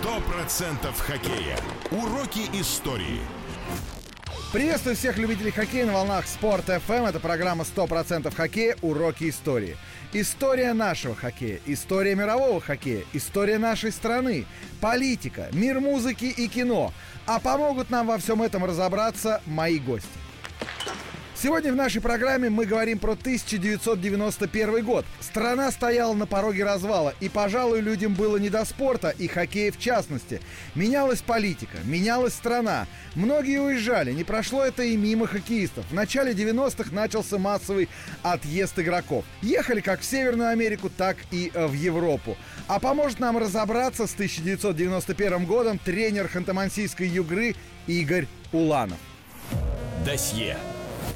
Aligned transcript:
Сто 0.00 0.18
процентов 0.20 0.98
хоккея. 0.98 1.58
Уроки 1.90 2.48
истории. 2.54 3.20
Приветствую 4.50 4.96
всех 4.96 5.18
любителей 5.18 5.50
хоккея 5.50 5.84
на 5.84 5.92
волнах 5.92 6.26
Спорт 6.26 6.70
FM. 6.70 7.06
Это 7.10 7.20
программа 7.20 7.64
«100% 7.64 8.34
хоккея. 8.34 8.76
Уроки 8.80 9.28
истории». 9.28 9.76
История 10.14 10.72
нашего 10.72 11.14
хоккея, 11.14 11.60
история 11.66 12.14
мирового 12.14 12.62
хоккея, 12.62 13.04
история 13.12 13.58
нашей 13.58 13.92
страны, 13.92 14.46
политика, 14.80 15.50
мир 15.52 15.80
музыки 15.80 16.24
и 16.24 16.48
кино. 16.48 16.94
А 17.26 17.38
помогут 17.38 17.90
нам 17.90 18.06
во 18.06 18.16
всем 18.16 18.40
этом 18.40 18.64
разобраться 18.64 19.42
мои 19.44 19.78
гости. 19.78 20.19
Сегодня 21.42 21.72
в 21.72 21.76
нашей 21.76 22.02
программе 22.02 22.50
мы 22.50 22.66
говорим 22.66 22.98
про 22.98 23.12
1991 23.12 24.84
год. 24.84 25.06
Страна 25.20 25.70
стояла 25.70 26.12
на 26.12 26.26
пороге 26.26 26.64
развала, 26.64 27.14
и, 27.18 27.30
пожалуй, 27.30 27.80
людям 27.80 28.12
было 28.12 28.36
не 28.36 28.50
до 28.50 28.62
спорта, 28.66 29.08
и 29.08 29.26
хоккея 29.26 29.72
в 29.72 29.78
частности. 29.78 30.42
Менялась 30.74 31.22
политика, 31.22 31.78
менялась 31.84 32.34
страна. 32.34 32.86
Многие 33.14 33.58
уезжали, 33.58 34.12
не 34.12 34.22
прошло 34.22 34.62
это 34.62 34.82
и 34.82 34.98
мимо 34.98 35.26
хоккеистов. 35.26 35.86
В 35.90 35.94
начале 35.94 36.32
90-х 36.32 36.94
начался 36.94 37.38
массовый 37.38 37.88
отъезд 38.22 38.78
игроков. 38.78 39.24
Ехали 39.40 39.80
как 39.80 40.00
в 40.00 40.04
Северную 40.04 40.50
Америку, 40.50 40.90
так 40.94 41.16
и 41.30 41.50
э, 41.54 41.66
в 41.66 41.72
Европу. 41.72 42.36
А 42.68 42.78
поможет 42.80 43.18
нам 43.18 43.38
разобраться 43.38 44.06
с 44.06 44.12
1991 44.12 45.46
годом 45.46 45.78
тренер 45.78 46.28
ханты-мансийской 46.30 47.08
югры 47.08 47.56
Игорь 47.86 48.26
Уланов. 48.52 48.98
Досье. 50.04 50.58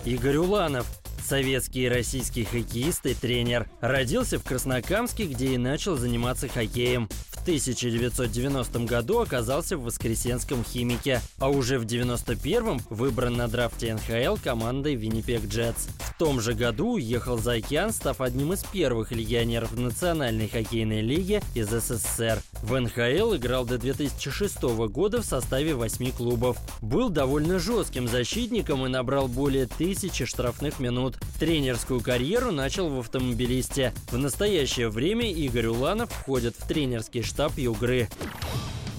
Игорь 0.05 0.37
Уланов, 0.37 0.87
советский 1.25 1.85
и 1.85 1.89
российский 1.89 2.45
хоккеист 2.45 3.07
и 3.07 3.15
тренер. 3.15 3.69
Родился 3.81 4.39
в 4.39 4.45
Краснокамске, 4.45 5.27
где 5.27 5.55
и 5.55 5.59
начал 5.59 5.97
заниматься 5.97 6.49
хоккеем. 6.49 7.09
В 7.45 7.47
1990 7.47 8.87
году 8.87 9.19
оказался 9.19 9.77
в 9.77 9.83
Воскресенском 9.83 10.65
химике, 10.65 11.21
а 11.39 11.51
уже 11.51 11.79
в 11.79 11.85
91 11.85 12.81
выбран 12.89 13.37
на 13.37 13.49
драфте 13.49 13.93
НХЛ 13.93 14.39
командой 14.43 14.95
Виннипег 14.95 15.45
Джетс. 15.45 15.89
В 15.99 16.17
том 16.17 16.41
же 16.41 16.55
году 16.55 16.93
уехал 16.93 17.37
за 17.37 17.55
океан, 17.55 17.93
став 17.93 18.23
одним 18.23 18.55
из 18.55 18.65
первых 18.65 19.13
легионеров 19.13 19.77
Национальной 19.77 20.49
хоккейной 20.49 21.03
лиги 21.03 21.43
из 21.55 21.69
СССР. 21.69 22.41
В 22.63 22.81
НХЛ 22.81 23.37
играл 23.37 23.67
до 23.67 23.77
2006 23.77 24.63
года 24.89 25.21
в 25.21 25.27
составе 25.27 25.75
восьми 25.75 26.13
клубов. 26.13 26.57
Был 26.81 27.11
довольно 27.11 27.59
жестким 27.59 28.09
защитником 28.09 28.87
и 28.87 28.89
набрал 28.89 29.29
более 29.29 29.67
тысячи 29.67 30.25
штрафных 30.25 30.79
минут. 30.81 31.19
Тренерскую 31.39 32.01
карьеру 32.01 32.53
начал 32.53 32.89
в 32.89 33.01
автомобилисте. 33.01 33.93
В 34.11 34.17
настоящее 34.17 34.89
время 34.89 35.31
Игорь 35.31 35.67
Уланов 35.67 36.11
входит 36.11 36.55
в 36.57 36.67
тренерский 36.67 37.21
штаб 37.21 37.34
Югры. 37.57 38.09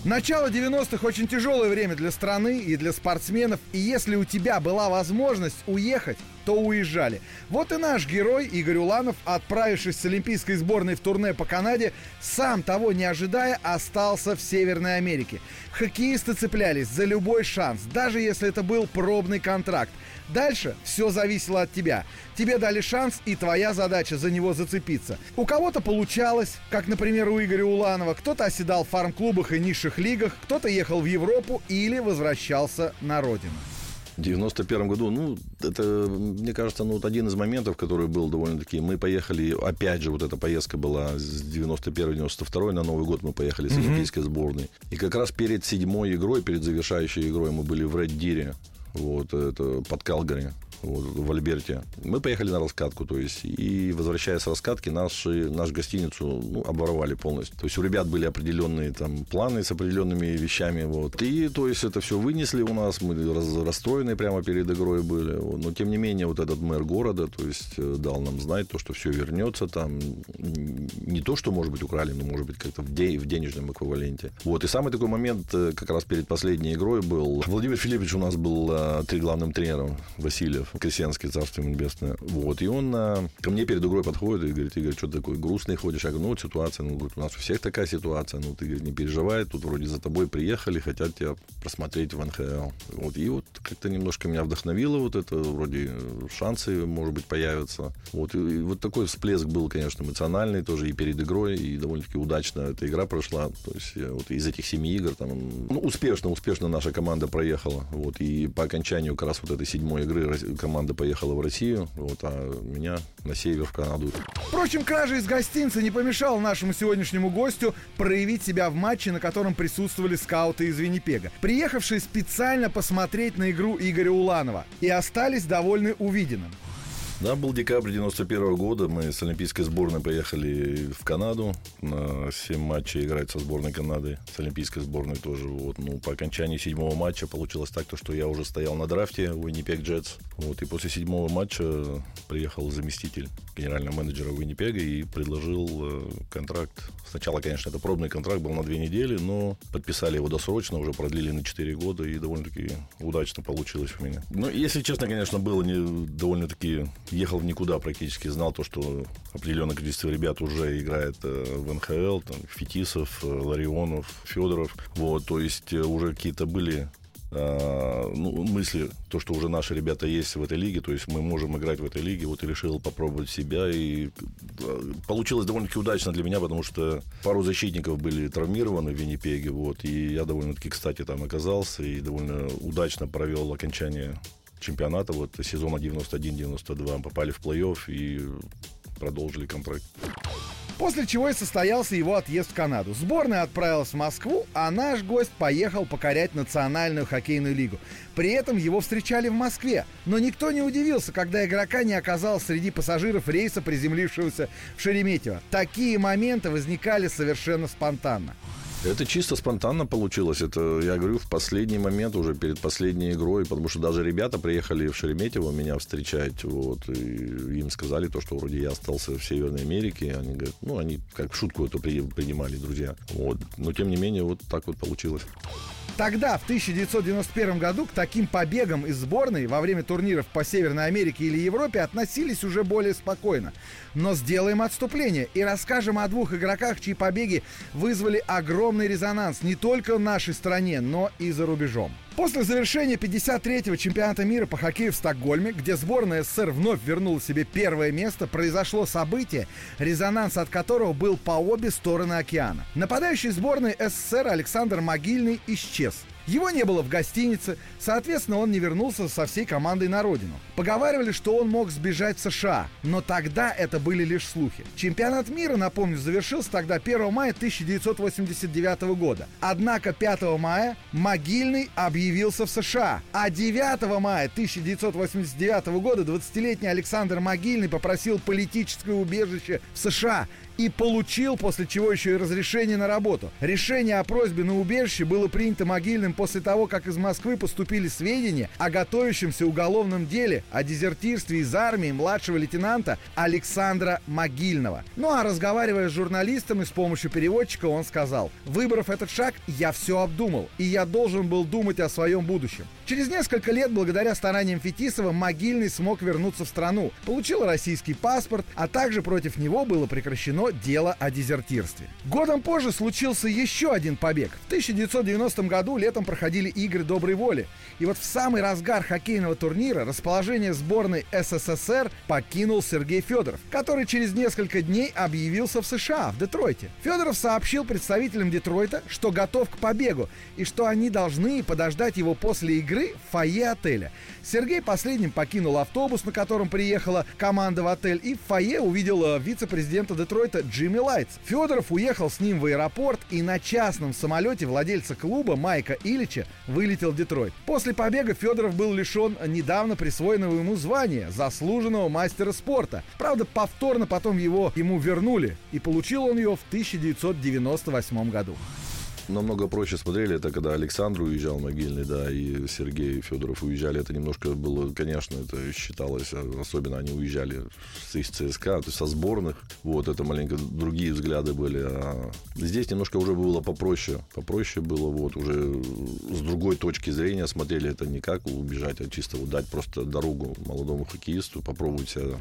Начало 0.03 0.49
90-х 0.49 1.05
очень 1.05 1.27
тяжелое 1.27 1.69
время 1.69 1.95
для 1.95 2.11
страны 2.11 2.59
и 2.59 2.75
для 2.75 2.93
спортсменов, 2.93 3.59
и 3.71 3.79
если 3.79 4.15
у 4.15 4.23
тебя 4.23 4.59
была 4.59 4.89
возможность 4.89 5.63
уехать, 5.65 6.17
то 6.45 6.53
уезжали. 6.53 7.21
Вот 7.49 7.71
и 7.71 7.77
наш 7.77 8.07
герой 8.07 8.45
Игорь 8.45 8.77
Уланов, 8.77 9.15
отправившись 9.25 9.97
с 9.97 10.05
олимпийской 10.05 10.55
сборной 10.55 10.95
в 10.95 10.99
турне 10.99 11.33
по 11.33 11.45
Канаде, 11.45 11.91
сам 12.21 12.63
того 12.63 12.91
не 12.91 13.03
ожидая, 13.03 13.59
остался 13.63 14.35
в 14.35 14.41
Северной 14.41 14.97
Америке. 14.97 15.41
Хоккеисты 15.71 16.33
цеплялись 16.33 16.87
за 16.87 17.03
любой 17.03 17.43
шанс, 17.43 17.81
даже 17.93 18.19
если 18.21 18.47
это 18.47 18.63
был 18.63 18.87
пробный 18.87 19.39
контракт. 19.39 19.91
Дальше 20.29 20.75
все 20.83 21.09
зависело 21.09 21.63
от 21.63 21.71
тебя. 21.71 22.05
Тебе 22.35 22.57
дали 22.57 22.81
шанс, 22.81 23.21
и 23.25 23.35
твоя 23.35 23.73
задача 23.73 24.17
за 24.17 24.31
него 24.31 24.53
зацепиться. 24.53 25.17
У 25.35 25.45
кого-то 25.45 25.81
получалось, 25.81 26.55
как, 26.69 26.87
например, 26.87 27.29
у 27.29 27.43
Игоря 27.43 27.65
Уланова. 27.65 28.13
Кто-то 28.13 28.45
оседал 28.45 28.83
в 28.83 28.89
фарм-клубах 28.89 29.51
и 29.51 29.59
низших 29.59 29.97
лигах, 29.97 30.35
кто-то 30.43 30.67
ехал 30.67 31.01
в 31.01 31.05
Европу 31.05 31.61
или 31.67 31.99
возвращался 31.99 32.93
на 33.01 33.21
родину. 33.21 33.53
В 34.17 34.21
91 34.21 34.87
году, 34.87 35.11
ну, 35.11 35.37
это, 35.61 35.83
мне 35.83 36.53
кажется, 36.53 36.83
ну, 36.83 36.93
вот 36.93 37.05
один 37.05 37.27
из 37.27 37.35
моментов, 37.35 37.75
который 37.75 38.07
был 38.07 38.29
довольно-таки... 38.29 38.79
Мы 38.79 38.97
поехали, 38.97 39.55
опять 39.61 40.01
же, 40.01 40.11
вот 40.11 40.23
эта 40.23 40.37
поездка 40.37 40.77
была 40.77 41.19
с 41.19 41.43
91-92 41.43 42.71
на 42.71 42.83
Новый 42.83 43.05
год 43.05 43.23
мы 43.23 43.33
поехали 43.33 43.67
с 43.67 43.73
mm-hmm. 43.73 43.79
Олимпийской 43.79 44.21
сборной. 44.21 44.69
И 44.91 44.95
как 44.95 45.15
раз 45.15 45.31
перед 45.31 45.65
седьмой 45.65 46.15
игрой, 46.15 46.41
перед 46.41 46.63
завершающей 46.63 47.29
игрой 47.29 47.51
мы 47.51 47.63
были 47.63 47.83
в 47.83 47.99
Ред 47.99 48.17
Дире, 48.17 48.55
вот, 48.93 49.33
это 49.33 49.83
под 49.89 50.03
Калгари 50.03 50.53
вот, 50.85 51.05
в 51.15 51.31
Альберте. 51.31 51.83
Мы 52.03 52.21
поехали 52.21 52.51
на 52.51 52.59
раскатку, 52.59 53.05
то 53.05 53.17
есть, 53.17 53.41
и 53.43 53.91
возвращаясь 53.91 54.41
с 54.41 54.47
раскатки, 54.47 54.89
наши, 54.89 55.49
нашу 55.49 55.73
гостиницу 55.73 56.25
ну, 56.25 56.63
обворовали 56.65 57.13
полностью. 57.13 57.57
То 57.57 57.65
есть, 57.65 57.77
у 57.77 57.81
ребят 57.81 58.07
были 58.07 58.25
определенные 58.25 58.91
там 58.91 59.25
планы 59.25 59.63
с 59.63 59.71
определенными 59.71 60.27
вещами, 60.27 60.83
вот. 60.83 61.21
И, 61.21 61.49
то 61.49 61.67
есть, 61.67 61.83
это 61.83 62.01
все 62.01 62.17
вынесли 62.17 62.61
у 62.61 62.73
нас, 62.73 63.01
мы 63.01 63.15
раз, 63.33 63.55
расстроены 63.55 64.15
прямо 64.15 64.43
перед 64.43 64.69
игрой 64.69 65.01
были. 65.01 65.35
Вот. 65.35 65.63
Но, 65.63 65.71
тем 65.71 65.89
не 65.89 65.97
менее, 65.97 66.27
вот 66.27 66.39
этот 66.39 66.59
мэр 66.59 66.83
города, 66.83 67.27
то 67.27 67.45
есть, 67.45 67.73
э, 67.77 67.95
дал 67.97 68.21
нам 68.21 68.39
знать 68.39 68.69
то, 68.69 68.79
что 68.79 68.93
все 68.93 69.11
вернется 69.11 69.67
там. 69.67 69.99
Не 70.37 71.21
то, 71.21 71.35
что, 71.35 71.51
может 71.51 71.71
быть, 71.71 71.83
украли, 71.83 72.13
но, 72.13 72.25
может 72.25 72.47
быть, 72.47 72.57
как-то 72.57 72.81
в, 72.81 72.93
де- 72.93 73.17
в 73.17 73.25
денежном 73.25 73.71
эквиваленте. 73.71 74.31
Вот. 74.43 74.63
И 74.63 74.67
самый 74.67 74.91
такой 74.91 75.07
момент, 75.07 75.47
э, 75.53 75.71
как 75.75 75.89
раз 75.89 76.03
перед 76.03 76.27
последней 76.27 76.73
игрой 76.73 77.01
был. 77.01 77.43
Владимир 77.47 77.77
Филиппович 77.77 78.13
у 78.13 78.19
нас 78.19 78.35
был 78.35 78.69
а, 78.71 79.03
три 79.03 79.19
главным 79.19 79.51
тренером, 79.51 79.97
Васильев. 80.17 80.73
Крестьянское 80.79 81.29
царство 81.29 81.61
небесное. 81.61 82.15
Вот. 82.19 82.61
И 82.61 82.67
он 82.67 82.93
а, 82.95 83.27
ко 83.41 83.49
мне 83.49 83.65
перед 83.65 83.83
игрой 83.83 84.03
подходит 84.03 84.49
и 84.49 84.53
говорит, 84.53 84.77
Игорь, 84.77 84.93
что 84.93 85.07
ты 85.07 85.17
такой 85.17 85.37
грустный 85.37 85.75
ходишь? 85.75 86.03
Я 86.03 86.11
говорю, 86.11 86.23
ну, 86.23 86.29
вот 86.29 86.39
ситуация, 86.39 86.83
ну, 86.83 86.95
говорит, 86.95 87.17
у 87.17 87.19
нас 87.19 87.35
у 87.35 87.39
всех 87.39 87.59
такая 87.59 87.85
ситуация, 87.85 88.41
ну, 88.41 88.55
ты, 88.55 88.65
говорит, 88.65 88.83
не 88.83 88.91
переживай, 88.91 89.45
тут 89.45 89.63
вроде 89.65 89.87
за 89.87 89.99
тобой 89.99 90.27
приехали, 90.27 90.79
хотят 90.79 91.15
тебя 91.15 91.35
просмотреть 91.61 92.13
в 92.13 92.25
НХЛ. 92.25 92.71
Вот. 92.93 93.17
И 93.17 93.29
вот 93.29 93.45
как-то 93.61 93.89
немножко 93.89 94.27
меня 94.27 94.43
вдохновило 94.43 94.97
вот 94.97 95.15
это, 95.15 95.35
вроде 95.37 95.91
шансы, 96.35 96.85
может 96.85 97.13
быть, 97.13 97.25
появятся. 97.25 97.93
Вот. 98.11 98.35
И, 98.35 98.37
и 98.37 98.59
вот 98.59 98.79
такой 98.79 99.05
всплеск 99.05 99.45
был, 99.45 99.69
конечно, 99.69 100.03
эмоциональный 100.03 100.63
тоже 100.63 100.89
и 100.89 100.93
перед 100.93 101.19
игрой, 101.19 101.55
и 101.55 101.77
довольно-таки 101.77 102.17
удачно 102.17 102.61
эта 102.61 102.87
игра 102.87 103.05
прошла. 103.05 103.49
То 103.65 103.71
есть 103.73 103.93
я 103.95 104.11
вот 104.11 104.29
из 104.31 104.45
этих 104.47 104.65
семи 104.65 104.93
игр 104.95 105.15
там, 105.15 105.29
ну, 105.69 105.79
успешно, 105.79 106.29
успешно 106.29 106.67
наша 106.67 106.91
команда 106.91 107.27
проехала. 107.27 107.85
Вот. 107.91 108.19
И 108.19 108.47
по 108.47 108.63
окончанию 108.63 109.15
как 109.15 109.29
раз 109.29 109.39
вот 109.41 109.51
этой 109.51 109.65
седьмой 109.65 110.03
игры 110.03 110.37
команда 110.57 110.93
поехала 110.93 111.33
в 111.33 111.41
Россию, 111.41 111.87
вот, 111.95 112.19
а 112.23 112.51
меня 112.63 112.97
на 113.23 113.35
север 113.35 113.65
в 113.65 113.71
Канаду. 113.71 114.11
Впрочем, 114.47 114.83
кража 114.83 115.15
из 115.15 115.25
гостиницы 115.25 115.81
не 115.81 115.91
помешала 115.91 116.39
нашему 116.39 116.73
сегодняшнему 116.73 117.29
гостю 117.29 117.73
проявить 117.97 118.43
себя 118.43 118.69
в 118.69 118.75
матче, 118.75 119.11
на 119.11 119.19
котором 119.19 119.53
присутствовали 119.53 120.15
скауты 120.15 120.67
из 120.67 120.79
Виннипега, 120.79 121.31
приехавшие 121.41 121.99
специально 121.99 122.69
посмотреть 122.69 123.37
на 123.37 123.51
игру 123.51 123.77
Игоря 123.79 124.11
Уланова 124.11 124.65
и 124.81 124.89
остались 124.89 125.45
довольны 125.45 125.95
увиденным. 125.99 126.51
Да, 127.21 127.35
был 127.35 127.53
декабрь 127.53 127.91
91 127.91 128.55
года. 128.55 128.89
Мы 128.89 129.13
с 129.13 129.23
Олимпийской 129.23 129.63
сборной 129.63 130.01
поехали 130.01 130.91
в 130.91 131.05
Канаду 131.05 131.53
на 131.81 132.29
7 132.29 132.59
матчей 132.59 133.05
играть 133.05 133.31
со 133.31 133.39
сборной 133.39 133.71
Канады. 133.71 134.19
С 134.35 134.39
Олимпийской 134.41 134.81
сборной 134.81 135.15
тоже. 135.15 135.47
Вот. 135.47 135.77
Ну, 135.77 135.97
по 135.99 136.11
окончании 136.11 136.57
седьмого 136.57 136.93
матча 136.93 137.25
получилось 137.25 137.69
так, 137.69 137.85
то, 137.85 137.95
что 137.95 138.13
я 138.13 138.27
уже 138.27 138.43
стоял 138.43 138.75
на 138.75 138.85
драфте 138.85 139.31
у 139.31 139.47
Winnipeg 139.47 139.81
Jets. 139.81 140.17
Вот. 140.35 140.61
И 140.61 140.65
после 140.65 140.89
седьмого 140.89 141.29
матча 141.29 142.03
приехал 142.27 142.69
заместитель 142.69 143.29
генерального 143.55 143.95
менеджера 143.95 144.31
Winnipeg 144.31 144.77
и 144.77 145.03
предложил 145.03 145.67
э, 145.83 146.11
контракт. 146.29 146.91
Сначала, 147.09 147.39
конечно, 147.39 147.69
это 147.69 147.79
пробный 147.79 148.09
контракт 148.09 148.41
был 148.41 148.51
на 148.51 148.63
две 148.63 148.77
недели, 148.77 149.17
но 149.17 149.57
подписали 149.71 150.15
его 150.15 150.27
досрочно, 150.27 150.79
уже 150.79 150.91
продлили 150.91 151.31
на 151.31 151.45
4 151.45 151.75
года, 151.75 152.03
и 152.03 152.19
довольно-таки 152.19 152.71
удачно 152.99 153.41
получилось 153.41 153.91
у 153.99 154.03
меня. 154.03 154.21
Ну, 154.31 154.49
если 154.49 154.81
честно, 154.81 155.07
конечно, 155.07 155.39
было 155.39 155.63
не 155.63 156.07
довольно-таки 156.07 156.87
ехал 157.11 157.41
никуда 157.41 157.79
практически, 157.79 158.27
знал 158.27 158.51
то, 158.51 158.63
что 158.63 159.05
определенное 159.33 159.75
количество 159.75 160.09
ребят 160.09 160.41
уже 160.41 160.79
играет 160.79 161.15
э, 161.23 161.55
в 161.57 161.73
НХЛ, 161.73 162.19
там, 162.19 162.37
Фетисов, 162.49 163.23
э, 163.23 163.27
Ларионов, 163.27 164.07
Федоров, 164.25 164.75
вот, 164.95 165.25
то 165.25 165.39
есть 165.39 165.73
э, 165.73 165.81
уже 165.81 166.13
какие-то 166.13 166.45
были 166.45 166.89
ну, 167.31 168.43
мысли, 168.45 168.89
то, 169.09 169.19
что 169.19 169.33
уже 169.33 169.49
наши 169.49 169.75
ребята 169.75 170.07
есть 170.07 170.37
в 170.37 170.43
этой 170.43 170.57
лиге, 170.57 170.79
то 170.79 170.93
есть 170.93 171.09
мы 171.09 171.21
можем 171.21 171.57
играть 171.57 171.81
в 171.81 171.85
этой 171.85 172.01
лиге, 172.01 172.27
вот 172.27 172.41
и 172.43 172.47
решил 172.47 172.79
попробовать 172.79 173.29
себя, 173.29 173.67
и 173.69 174.09
получилось 175.05 175.45
довольно-таки 175.45 175.79
удачно 175.79 176.13
для 176.13 176.23
меня, 176.23 176.39
потому 176.39 176.63
что 176.63 177.01
пару 177.23 177.43
защитников 177.43 177.99
были 177.99 178.29
травмированы 178.29 178.91
в 178.91 178.95
Виннипеге, 178.95 179.49
вот, 179.49 179.83
и 179.83 180.13
я 180.13 180.23
довольно-таки, 180.23 180.69
кстати, 180.69 181.03
там 181.03 181.23
оказался, 181.23 181.83
и 181.83 181.99
довольно 181.99 182.47
удачно 182.61 183.05
провел 183.05 183.51
окончание 183.51 184.17
чемпионата, 184.59 185.13
вот 185.13 185.31
сезона 185.43 185.77
91-92, 185.77 187.01
попали 187.01 187.31
в 187.31 187.39
плей-офф 187.39 187.77
и 187.87 188.21
продолжили 188.99 189.45
контракт. 189.45 189.83
После 190.77 191.05
чего 191.07 191.29
и 191.29 191.33
состоялся 191.33 191.95
его 191.95 192.15
отъезд 192.15 192.51
в 192.51 192.53
Канаду. 192.53 192.93
Сборная 192.93 193.43
отправилась 193.43 193.89
в 193.89 193.93
Москву, 193.93 194.45
а 194.53 194.69
наш 194.71 195.03
гость 195.03 195.31
поехал 195.37 195.85
покорять 195.85 196.35
Национальную 196.35 197.05
хоккейную 197.05 197.55
лигу. 197.55 197.79
При 198.13 198.31
этом 198.31 198.57
его 198.57 198.81
встречали 198.81 199.29
в 199.29 199.33
Москве. 199.33 199.85
Но 200.05 200.19
никто 200.19 200.51
не 200.51 200.61
удивился, 200.61 201.13
когда 201.13 201.45
игрока 201.45 201.83
не 201.83 201.93
оказался 201.93 202.47
среди 202.47 202.71
пассажиров 202.71 203.29
рейса, 203.29 203.61
приземлившегося 203.61 204.49
в 204.75 204.81
Шереметьево. 204.81 205.41
Такие 205.49 205.97
моменты 205.97 206.49
возникали 206.49 207.07
совершенно 207.07 207.67
спонтанно. 207.67 208.35
Это 208.85 209.03
чисто 209.03 209.35
спонтанно 209.35 209.87
получилось. 209.87 210.41
Это, 210.41 210.79
я 210.83 210.97
говорю, 210.97 211.17
в 211.17 211.27
последний 211.27 211.79
момент, 211.79 212.15
уже 212.15 212.35
перед 212.35 212.59
последней 212.59 213.13
игрой, 213.13 213.43
потому 213.43 213.67
что 213.67 213.79
даже 213.79 214.03
ребята 214.03 214.37
приехали 214.37 214.87
в 214.87 214.95
Шереметьево 214.95 215.51
меня 215.51 215.79
встречать, 215.79 216.43
вот, 216.43 216.87
и 216.89 217.59
им 217.59 217.71
сказали 217.71 218.07
то, 218.07 218.21
что 218.21 218.37
вроде 218.37 218.61
я 218.61 218.69
остался 218.69 219.17
в 219.17 219.23
Северной 219.23 219.61
Америке. 219.61 220.15
Они 220.15 220.35
говорят, 220.35 220.55
ну, 220.61 220.77
они 220.77 220.99
как 221.15 221.33
шутку 221.33 221.65
это 221.65 221.79
принимали, 221.79 222.57
друзья. 222.57 222.95
Вот. 223.13 223.39
Но, 223.57 223.73
тем 223.73 223.89
не 223.89 223.97
менее, 223.97 224.21
вот 224.21 224.39
так 224.49 224.67
вот 224.67 224.77
получилось. 224.77 225.23
Тогда, 225.97 226.37
в 226.37 226.43
1991 226.43 227.57
году, 227.57 227.85
к 227.85 227.91
таким 227.91 228.27
побегам 228.27 228.85
из 228.85 228.97
сборной 228.97 229.47
во 229.47 229.61
время 229.61 229.81
турниров 229.81 230.25
по 230.27 230.43
Северной 230.43 230.87
Америке 230.87 231.23
или 231.23 231.37
Европе 231.37 231.79
относились 231.79 232.43
уже 232.43 232.65
более 232.65 232.93
спокойно. 232.93 233.53
Но 233.93 234.13
сделаем 234.13 234.61
отступление 234.61 235.29
и 235.33 235.41
расскажем 235.41 235.97
о 235.97 236.07
двух 236.09 236.33
игроках, 236.33 236.81
чьи 236.81 236.93
побеги 236.93 237.43
вызвали 237.73 238.21
огромный 238.27 238.89
резонанс 238.89 239.41
не 239.41 239.55
только 239.55 239.95
в 239.95 240.01
нашей 240.01 240.33
стране, 240.33 240.81
но 240.81 241.11
и 241.17 241.31
за 241.31 241.45
рубежом. 241.45 241.93
После 242.15 242.43
завершения 242.43 242.95
53-го 242.95 243.75
чемпионата 243.75 244.23
мира 244.23 244.45
по 244.45 244.55
хоккею 244.55 244.93
в 244.93 244.95
Стокгольме, 244.95 245.51
где 245.51 245.75
сборная 245.75 246.23
СССР 246.23 246.51
вновь 246.51 246.79
вернула 246.85 247.19
себе 247.19 247.43
первое 247.43 247.91
место, 247.91 248.25
произошло 248.25 248.85
событие, 248.85 249.47
резонанс 249.79 250.37
от 250.37 250.47
которого 250.47 250.93
был 250.93 251.17
по 251.17 251.31
обе 251.31 251.71
стороны 251.71 252.13
океана. 252.13 252.65
Нападающий 252.73 253.31
сборной 253.31 253.75
СССР 253.77 254.27
Александр 254.27 254.79
Могильный 254.79 255.41
исчез– 255.47 255.95
его 256.27 256.49
не 256.49 256.63
было 256.63 256.81
в 256.81 256.89
гостинице, 256.89 257.57
соответственно, 257.79 258.39
он 258.39 258.51
не 258.51 258.59
вернулся 258.59 259.07
со 259.07 259.25
всей 259.25 259.45
командой 259.45 259.87
на 259.87 260.01
родину. 260.01 260.33
Поговаривали, 260.55 261.11
что 261.11 261.37
он 261.37 261.49
мог 261.49 261.69
сбежать 261.71 262.17
в 262.17 262.21
США, 262.21 262.67
но 262.83 263.01
тогда 263.01 263.51
это 263.51 263.79
были 263.79 264.03
лишь 264.03 264.27
слухи. 264.27 264.65
Чемпионат 264.75 265.29
мира, 265.29 265.55
напомню, 265.55 265.97
завершился 265.97 266.51
тогда 266.51 266.75
1 266.75 267.11
мая 267.11 267.31
1989 267.31 268.81
года. 268.97 269.27
Однако 269.39 269.93
5 269.93 270.21
мая 270.39 270.77
Могильный 270.91 271.69
объявился 271.75 272.45
в 272.45 272.49
США, 272.49 273.01
а 273.11 273.29
9 273.29 273.99
мая 273.99 274.25
1989 274.25 275.67
года 275.81 276.01
20-летний 276.01 276.67
Александр 276.67 277.19
Могильный 277.19 277.69
попросил 277.69 278.19
политическое 278.19 278.93
убежище 278.93 279.61
в 279.73 279.77
США 279.77 280.27
и 280.57 280.69
получил, 280.69 281.37
после 281.37 281.65
чего 281.65 281.91
еще 281.91 282.11
и 282.11 282.17
разрешение 282.17 282.77
на 282.77 282.87
работу. 282.87 283.31
Решение 283.41 283.99
о 283.99 284.03
просьбе 284.03 284.43
на 284.43 284.59
убежище 284.59 285.05
было 285.05 285.27
принято 285.27 285.65
Могильным 285.65 286.13
после 286.13 286.41
того, 286.41 286.67
как 286.67 286.87
из 286.87 286.97
Москвы 286.97 287.37
поступили 287.37 287.87
сведения 287.87 288.49
о 288.57 288.69
готовящемся 288.69 289.45
уголовном 289.45 290.07
деле 290.07 290.43
о 290.51 290.63
дезертирстве 290.63 291.39
из 291.39 291.53
армии 291.53 291.91
младшего 291.91 292.37
лейтенанта 292.37 292.97
Александра 293.15 294.01
Могильного. 294.07 294.83
Ну 294.95 295.11
а 295.11 295.23
разговаривая 295.23 295.89
с 295.89 295.91
журналистом 295.91 296.61
и 296.61 296.65
с 296.65 296.69
помощью 296.69 297.11
переводчика, 297.11 297.65
он 297.65 297.83
сказал, 297.83 298.31
выбрав 298.45 298.89
этот 298.89 299.09
шаг, 299.09 299.35
я 299.47 299.71
все 299.71 299.99
обдумал, 299.99 300.49
и 300.57 300.63
я 300.63 300.85
должен 300.85 301.27
был 301.27 301.43
думать 301.43 301.79
о 301.79 301.89
своем 301.89 302.25
будущем. 302.25 302.65
Через 302.85 303.09
несколько 303.09 303.51
лет, 303.51 303.71
благодаря 303.71 304.13
стараниям 304.15 304.59
Фетисова, 304.59 305.11
Могильный 305.11 305.69
смог 305.69 306.01
вернуться 306.01 306.45
в 306.45 306.47
страну, 306.47 306.91
получил 307.05 307.43
российский 307.45 307.93
паспорт, 307.93 308.45
а 308.55 308.67
также 308.67 309.01
против 309.01 309.37
него 309.37 309.65
было 309.65 309.87
прекращено 309.87 310.44
дело 310.51 310.95
о 310.99 311.09
дезертирстве. 311.09 311.89
Годом 312.05 312.41
позже 312.41 312.71
случился 312.71 313.27
еще 313.27 313.71
один 313.71 313.97
побег. 313.97 314.31
В 314.43 314.47
1990 314.47 315.43
году 315.43 315.77
летом 315.77 316.05
проходили 316.05 316.49
игры 316.49 316.83
доброй 316.83 317.15
воли. 317.15 317.47
И 317.79 317.85
вот 317.85 317.97
в 317.97 318.03
самый 318.03 318.41
разгар 318.41 318.83
хоккейного 318.83 319.35
турнира 319.35 319.85
расположение 319.85 320.53
сборной 320.53 321.05
СССР 321.11 321.91
покинул 322.07 322.61
Сергей 322.61 323.01
Федоров, 323.01 323.39
который 323.49 323.85
через 323.85 324.13
несколько 324.13 324.61
дней 324.61 324.91
объявился 324.95 325.61
в 325.61 325.65
США, 325.65 326.11
в 326.11 326.19
Детройте. 326.19 326.69
Федоров 326.83 327.17
сообщил 327.17 327.65
представителям 327.65 328.29
Детройта, 328.29 328.83
что 328.87 329.11
готов 329.11 329.49
к 329.49 329.57
побегу 329.57 330.09
и 330.37 330.43
что 330.43 330.67
они 330.67 330.89
должны 330.89 331.41
подождать 331.43 331.97
его 331.97 332.13
после 332.13 332.59
игры 332.59 332.65
игры 332.65 332.95
в 332.95 333.11
фойе 333.11 333.51
отеля. 333.51 333.91
Сергей 334.23 334.61
последним 334.61 335.11
покинул 335.11 335.57
автобус, 335.57 336.03
на 336.03 336.11
котором 336.11 336.49
приехала 336.49 337.05
команда 337.17 337.63
в 337.63 337.67
отель, 337.67 337.99
и 338.03 338.15
в 338.15 338.19
фойе 338.27 338.59
увидел 338.59 339.03
э, 339.05 339.19
вице-президента 339.19 339.95
Детройта 339.95 340.34
Джимми 340.41 340.77
Лайтс. 340.77 341.15
Федоров 341.25 341.71
уехал 341.71 342.09
с 342.09 342.19
ним 342.19 342.39
в 342.39 342.45
аэропорт 342.45 342.99
и 343.09 343.21
на 343.21 343.39
частном 343.39 343.93
самолете 343.93 344.45
владельца 344.45 344.95
клуба 344.95 345.35
Майка 345.35 345.77
Ильича 345.83 346.25
вылетел 346.47 346.91
в 346.91 346.95
Детройт. 346.95 347.33
После 347.45 347.73
побега 347.73 348.13
Федоров 348.13 348.55
был 348.55 348.73
лишен 348.73 349.17
недавно 349.27 349.75
присвоенного 349.75 350.39
ему 350.39 350.55
звания 350.55 351.09
заслуженного 351.11 351.89
мастера 351.89 352.31
спорта. 352.31 352.83
Правда, 352.97 353.25
повторно 353.25 353.87
потом 353.87 354.17
его 354.17 354.51
ему 354.55 354.79
вернули, 354.79 355.37
и 355.51 355.59
получил 355.59 356.05
он 356.05 356.17
ее 356.17 356.35
в 356.35 356.43
1998 356.49 358.09
году 358.09 358.35
намного 359.07 359.47
проще 359.47 359.77
смотрели, 359.77 360.15
это 360.15 360.31
когда 360.31 360.53
Александр 360.53 361.01
уезжал 361.01 361.39
могильный, 361.39 361.85
да, 361.85 362.11
и 362.11 362.47
Сергей 362.47 363.01
Федоров 363.01 363.43
уезжали, 363.43 363.81
это 363.81 363.93
немножко 363.93 364.29
было, 364.29 364.71
конечно, 364.73 365.17
это 365.17 365.51
считалось, 365.53 366.13
особенно 366.13 366.77
они 366.77 366.91
уезжали 366.91 367.43
из 367.93 368.09
ЦСКА, 368.09 368.61
то 368.61 368.67
есть 368.67 368.77
со 368.77 368.85
сборных, 368.85 369.37
вот, 369.63 369.87
это 369.87 370.03
маленько 370.03 370.37
другие 370.37 370.93
взгляды 370.93 371.33
были, 371.33 371.59
а 371.65 372.11
здесь 372.35 372.69
немножко 372.69 372.97
уже 372.97 373.13
было 373.13 373.41
попроще, 373.41 373.99
попроще 374.13 374.65
было, 374.65 374.89
вот, 374.89 375.15
уже 375.15 375.61
с 376.09 376.21
другой 376.21 376.55
точки 376.55 376.89
зрения 376.89 377.27
смотрели 377.27 377.69
это 377.69 377.85
не 377.85 378.01
как 378.01 378.25
убежать, 378.27 378.81
а 378.81 378.89
чисто 378.89 379.17
вот 379.17 379.29
дать 379.29 379.47
просто 379.47 379.83
дорогу 379.83 380.35
молодому 380.45 380.85
хоккеисту, 380.85 381.41
попробовать 381.41 381.89
себя. 381.89 382.17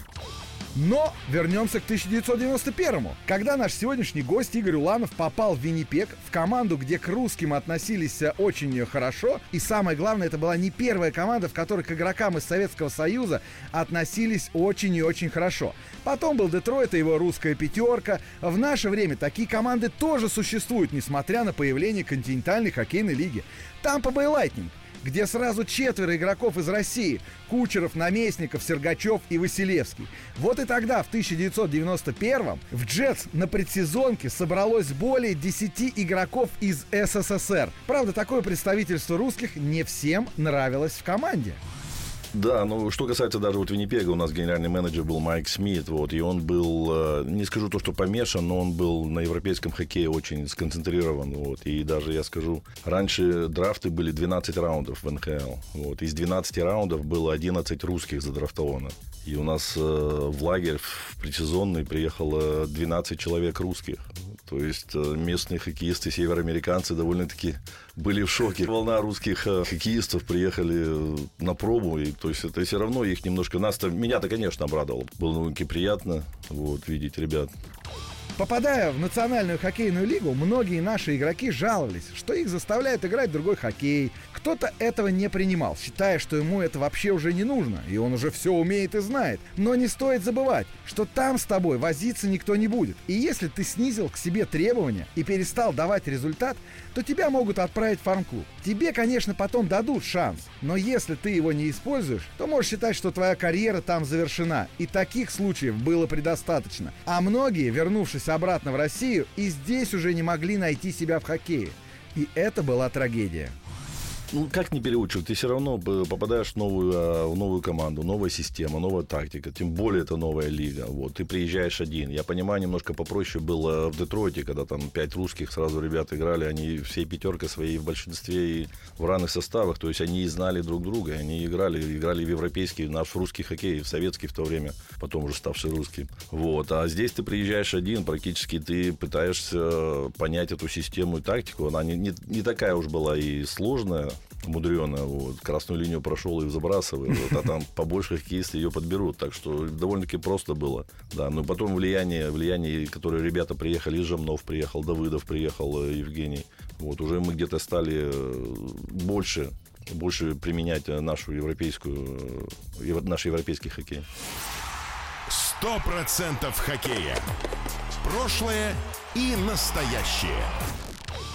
Но 0.77 1.13
вернемся 1.31 1.79
к 1.79 1.85
1991-му, 1.89 3.15
когда 3.27 3.57
наш 3.57 3.73
сегодняшний 3.73 4.23
гость 4.23 4.57
Игорь 4.57 4.75
Уланов 4.75 5.13
попал 5.13 5.55
в 5.55 5.61
Виннипек, 5.61 6.09
в 6.27 6.33
команду, 6.33 6.74
где 6.77 6.99
к 6.99 7.09
русским 7.09 7.53
относились 7.53 8.23
э, 8.23 8.33
очень 8.39 8.85
хорошо, 8.87 9.41
и 9.53 9.59
самое 9.59 9.97
главное, 9.97 10.27
это 10.27 10.39
была 10.39 10.57
не 10.57 10.71
первая 10.71 11.11
команда, 11.11 11.49
в 11.49 11.53
которой 11.53 11.83
к 11.83 11.93
игрокам 11.93 12.39
из 12.39 12.45
Советского 12.45 12.89
Союза 12.89 13.43
относились 13.73 14.51
очень 14.53 14.95
и 14.95 15.03
очень 15.03 15.31
хорошо. 15.31 15.75
Потом 16.05 16.37
был 16.37 16.49
Детройт 16.49 16.95
и 16.95 16.99
его 16.99 17.19
русская 17.19 17.55
пятерка. 17.55 18.21
В 18.41 18.59
наше 18.59 18.91
время 18.91 19.17
такие 19.17 19.49
команды 19.49 19.89
тоже 19.89 20.29
существуют, 20.29 20.93
несмотря 20.93 21.45
на 21.45 21.53
появление 21.53 22.05
континентальной 22.05 22.71
хоккейной 22.71 23.15
лиги. 23.15 23.45
Тампа 23.83 24.11
Бэй 24.11 24.27
Лайтнинг– 24.27 24.71
где 25.05 25.27
сразу 25.27 25.65
четверо 25.65 26.17
игроков 26.17 26.57
из 26.57 26.69
России– 26.69 27.21
Кучеров, 27.49 27.95
Наместников, 27.95 28.63
Сергачев 28.63 29.21
и 29.29 29.39
Василевский. 29.39 30.09
Вот 30.39 30.59
и 30.59 30.65
тогда, 30.65 31.03
в 31.03 31.13
1991-м, 31.13 32.59
в 32.73 32.85
«Джетс» 32.85 33.27
на 33.33 33.47
предсезонке 33.47 34.31
собралось 34.31 34.89
более 34.89 35.35
10 35.35 35.93
игроков 35.97 36.49
из 36.61 36.87
СССР. 36.91 37.71
Правда, 37.87 38.13
такое 38.13 38.43
представительство 38.43 39.19
русских 39.19 39.57
не 39.57 39.85
всем 39.85 40.29
нравилось 40.37 40.95
в 40.95 41.05
команде. 41.05 41.55
Да, 42.35 42.65
ну 42.65 42.91
что 42.91 43.07
касается 43.07 43.39
даже 43.39 43.59
вот 43.59 43.71
Виннипега, 43.71 44.11
у 44.11 44.17
нас 44.17 44.33
генеральный 44.33 44.69
менеджер 44.69 45.05
был 45.05 45.21
Майк 45.21 45.49
Смит, 45.49 45.89
вот, 45.89 46.13
и 46.13 46.21
он 46.21 46.41
был, 46.41 46.89
э, 46.91 47.25
не 47.27 47.45
скажу 47.45 47.69
то, 47.69 47.79
что 47.79 47.93
помешан, 47.93 48.49
но 48.49 48.59
он 48.59 48.73
был 48.73 49.05
на 49.05 49.21
европейском 49.21 49.71
хоккее 49.71 50.11
очень 50.11 50.49
сконцентрирован, 50.49 51.33
вот, 51.33 51.61
и 51.65 51.85
даже 51.85 52.13
я 52.13 52.25
скажу, 52.25 52.65
раньше 52.85 53.47
драфты 53.47 53.89
были 53.89 54.11
12 54.11 54.57
раундов 54.57 55.05
в 55.05 55.11
НХЛ, 55.13 55.55
вот, 55.75 56.03
из 56.03 56.13
12 56.13 56.59
раундов 56.59 57.05
было 57.05 57.33
11 57.33 57.85
русских 57.85 58.21
задрафтовано, 58.21 58.91
и 59.27 59.37
у 59.37 59.45
нас 59.45 59.75
э, 59.77 59.81
в 59.81 60.43
лагерь 60.43 60.79
в 60.79 61.17
предсезонный 61.21 61.85
приехало 61.85 62.67
12 62.67 63.17
человек 63.17 63.61
русских, 63.61 63.99
то 64.49 64.59
есть 64.59 64.95
э, 64.95 64.99
местные 65.17 65.61
хоккеисты, 65.61 66.11
североамериканцы 66.11 66.95
довольно-таки 66.95 67.55
были 67.97 68.23
в 68.25 68.31
шоке. 68.31 68.67
Волна 68.67 69.01
русских 69.01 69.39
хоккеистов 69.39 70.25
приехали 70.25 71.17
на 71.39 71.55
пробу, 71.55 71.99
и 71.99 72.13
то 72.25 72.31
есть 72.31 72.43
это 72.43 72.65
все 72.65 72.79
равно 72.79 73.05
их 73.05 73.23
немножко 73.27 73.59
нас 73.59 73.79
меня-то, 73.83 74.31
конечно, 74.31 74.65
обрадовало. 74.65 75.05
Было 75.19 75.35
довольно 75.35 75.55
приятно 75.55 76.25
вот, 76.49 76.89
видеть 76.89 77.19
ребят. 77.19 77.51
Попадая 78.39 78.93
в 78.93 78.99
национальную 78.99 79.59
хоккейную 79.59 80.07
лигу, 80.07 80.33
многие 80.33 80.81
наши 80.81 81.17
игроки 81.17 81.51
жаловались, 81.51 82.07
что 82.17 82.33
их 82.33 82.49
заставляют 82.49 83.05
играть 83.05 83.31
другой 83.31 83.57
хоккей. 83.57 84.11
Кто-то 84.33 84.73
этого 84.79 85.09
не 85.09 85.29
принимал, 85.29 85.77
считая, 85.77 86.19
что 86.19 86.37
ему 86.37 86.63
это 86.63 86.79
вообще 86.79 87.11
уже 87.11 87.35
не 87.35 87.45
нужно, 87.45 87.81
и 87.91 87.99
он 87.99 88.15
уже 88.15 88.31
все 88.31 88.53
умеет 88.53 88.95
и 88.95 89.01
знает. 89.01 89.39
Но 89.59 89.75
не 89.75 89.87
стоит 89.87 90.25
забывать, 90.25 90.67
что 90.87 91.05
там 91.05 91.39
с 91.39 91.45
тобой 91.45 91.77
возиться 91.77 92.27
никто 92.27 92.57
не 92.57 92.69
будет. 92.69 92.97
И 93.07 93.13
если 93.13 93.49
ты 93.49 93.63
снизил 93.63 94.09
к 94.09 94.17
себе 94.17 94.47
требования 94.47 95.07
и 95.15 95.23
перестал 95.25 95.75
давать 95.75 96.09
результат, 96.09 96.57
то 96.95 97.03
тебя 97.03 97.31
могут 97.31 97.59
отправить 97.59 97.99
в 97.99 98.03
фарм-клуб. 98.03 98.45
Тебе, 98.65 98.93
конечно, 98.93 99.35
потом 99.35 99.69
дадут 99.69 100.05
шанс, 100.05 100.41
но 100.63 100.77
если 100.77 101.15
ты 101.15 101.31
его 101.31 101.53
не 101.53 101.71
используешь, 101.71 102.29
то 102.39 102.47
можешь 102.47 102.71
считать, 102.71 102.97
что 102.97 103.11
твоя 103.11 103.35
карьера 103.35 103.81
там 103.81 104.05
завершена. 104.05 104.69
И 104.79 104.87
таких 104.87 105.31
случаев 105.31 105.75
было 105.77 106.07
предостаточно. 106.07 106.93
А 107.05 107.21
многие, 107.21 107.71
вернувшись 107.71 108.29
обратно 108.29 108.73
в 108.73 108.77
Россию, 108.77 109.27
и 109.37 109.49
здесь 109.49 109.93
уже 109.95 110.15
не 110.15 110.23
могли 110.23 110.57
найти 110.57 110.93
себя 110.93 111.19
в 111.19 111.25
хоккее. 111.25 111.71
И 112.15 112.29
это 112.35 112.63
была 112.63 112.89
трагедия. 112.89 113.51
Ну, 114.35 114.49
как 114.51 114.73
не 114.73 114.81
переучивать? 114.81 115.29
Ты 115.29 115.35
все 115.35 115.47
равно 115.47 115.79
попадаешь 115.79 116.55
в 116.55 116.57
новую, 116.57 116.93
а, 116.93 117.29
в 117.29 117.37
новую 117.37 117.63
команду, 117.63 118.03
новая 118.03 118.31
система, 118.31 118.81
новая 118.81 119.05
тактика. 119.05 119.53
Тем 119.53 119.71
более 119.71 120.03
это 120.03 120.17
новая 120.17 120.49
лига. 120.49 120.87
Вот. 120.89 121.15
Ты 121.15 121.25
приезжаешь 121.25 121.81
один. 121.81 122.11
Я 122.11 122.25
понимаю, 122.25 122.61
немножко 122.61 122.95
попроще 122.95 123.43
было 123.43 123.91
в 123.91 123.97
Детройте, 123.97 124.43
когда 124.43 124.65
там 124.65 124.91
пять 124.91 125.15
русских 125.15 125.53
сразу 125.53 125.81
ребят 125.81 126.13
играли. 126.13 126.47
Они 126.47 126.79
всей 126.79 127.05
пятеркой 127.05 127.49
своей 127.49 127.79
в 127.79 127.85
большинстве 127.85 128.63
и 128.63 128.69
в 128.99 129.05
равных 129.07 129.31
составах. 129.31 129.79
То 129.79 129.87
есть 129.87 130.01
они 130.01 130.27
знали 130.27 130.63
друг 130.63 130.83
друга. 130.83 131.13
Они 131.13 131.47
играли, 131.47 131.97
играли 131.97 132.25
в 132.25 132.29
европейский, 132.29 132.89
наш 132.89 133.15
русский 133.15 133.45
хоккей, 133.45 133.83
в 133.83 133.87
советский 133.87 134.27
в 134.27 134.33
то 134.33 134.43
время, 134.43 134.73
потом 135.01 135.23
уже 135.23 135.35
ставший 135.35 135.71
русским. 135.71 136.09
Вот. 136.33 136.73
А 136.73 136.89
здесь 136.89 137.13
ты 137.13 137.23
приезжаешь 137.23 137.73
один, 137.73 138.03
практически 138.03 138.59
ты 138.59 138.93
пытаешься 138.93 140.11
понять 140.19 140.51
эту 140.51 140.67
систему 140.67 141.19
и 141.19 141.21
тактику. 141.21 141.69
Она 141.69 141.85
не, 141.85 141.95
не, 141.95 142.13
не 142.27 142.43
такая 142.43 142.75
уж 142.75 142.89
была 142.89 143.17
и 143.17 143.45
сложная 143.45 144.11
мудрено. 144.47 145.05
Вот. 145.05 145.41
Красную 145.41 145.81
линию 145.81 146.01
прошел 146.01 146.41
и 146.43 146.49
забрасывает. 146.49 147.19
Вот, 147.19 147.45
а 147.45 147.47
там 147.47 147.63
побольше 147.75 148.19
хоккеисты 148.19 148.59
ее 148.59 148.71
подберут. 148.71 149.17
Так 149.17 149.35
что 149.35 149.67
довольно-таки 149.67 150.17
просто 150.17 150.55
было. 150.55 150.87
Да, 151.13 151.31
но 151.31 151.45
потом 151.45 151.75
влияние, 151.75 152.31
влияние, 152.31 152.87
которое 152.87 153.23
ребята 153.23 153.55
приехали, 153.55 154.01
из 154.01 154.07
Жемнов 154.07 154.43
приехал, 154.43 154.83
Давыдов 154.83 155.25
приехал, 155.25 155.85
э, 155.85 155.95
Евгений. 155.95 156.45
Вот 156.79 157.01
уже 157.01 157.21
мы 157.21 157.35
где-то 157.35 157.59
стали 157.59 158.11
э, 158.13 158.45
больше 158.91 159.51
больше 159.93 160.35
применять 160.35 160.89
нашу 160.89 161.33
европейскую, 161.33 162.49
э, 162.81 163.01
наш 163.03 163.27
европейский 163.27 163.69
хоккей. 163.69 164.03
Сто 165.29 165.79
процентов 165.81 166.59
хоккея. 166.59 167.19
Прошлое 168.05 168.75
и 169.15 169.37
настоящее. 169.37 170.45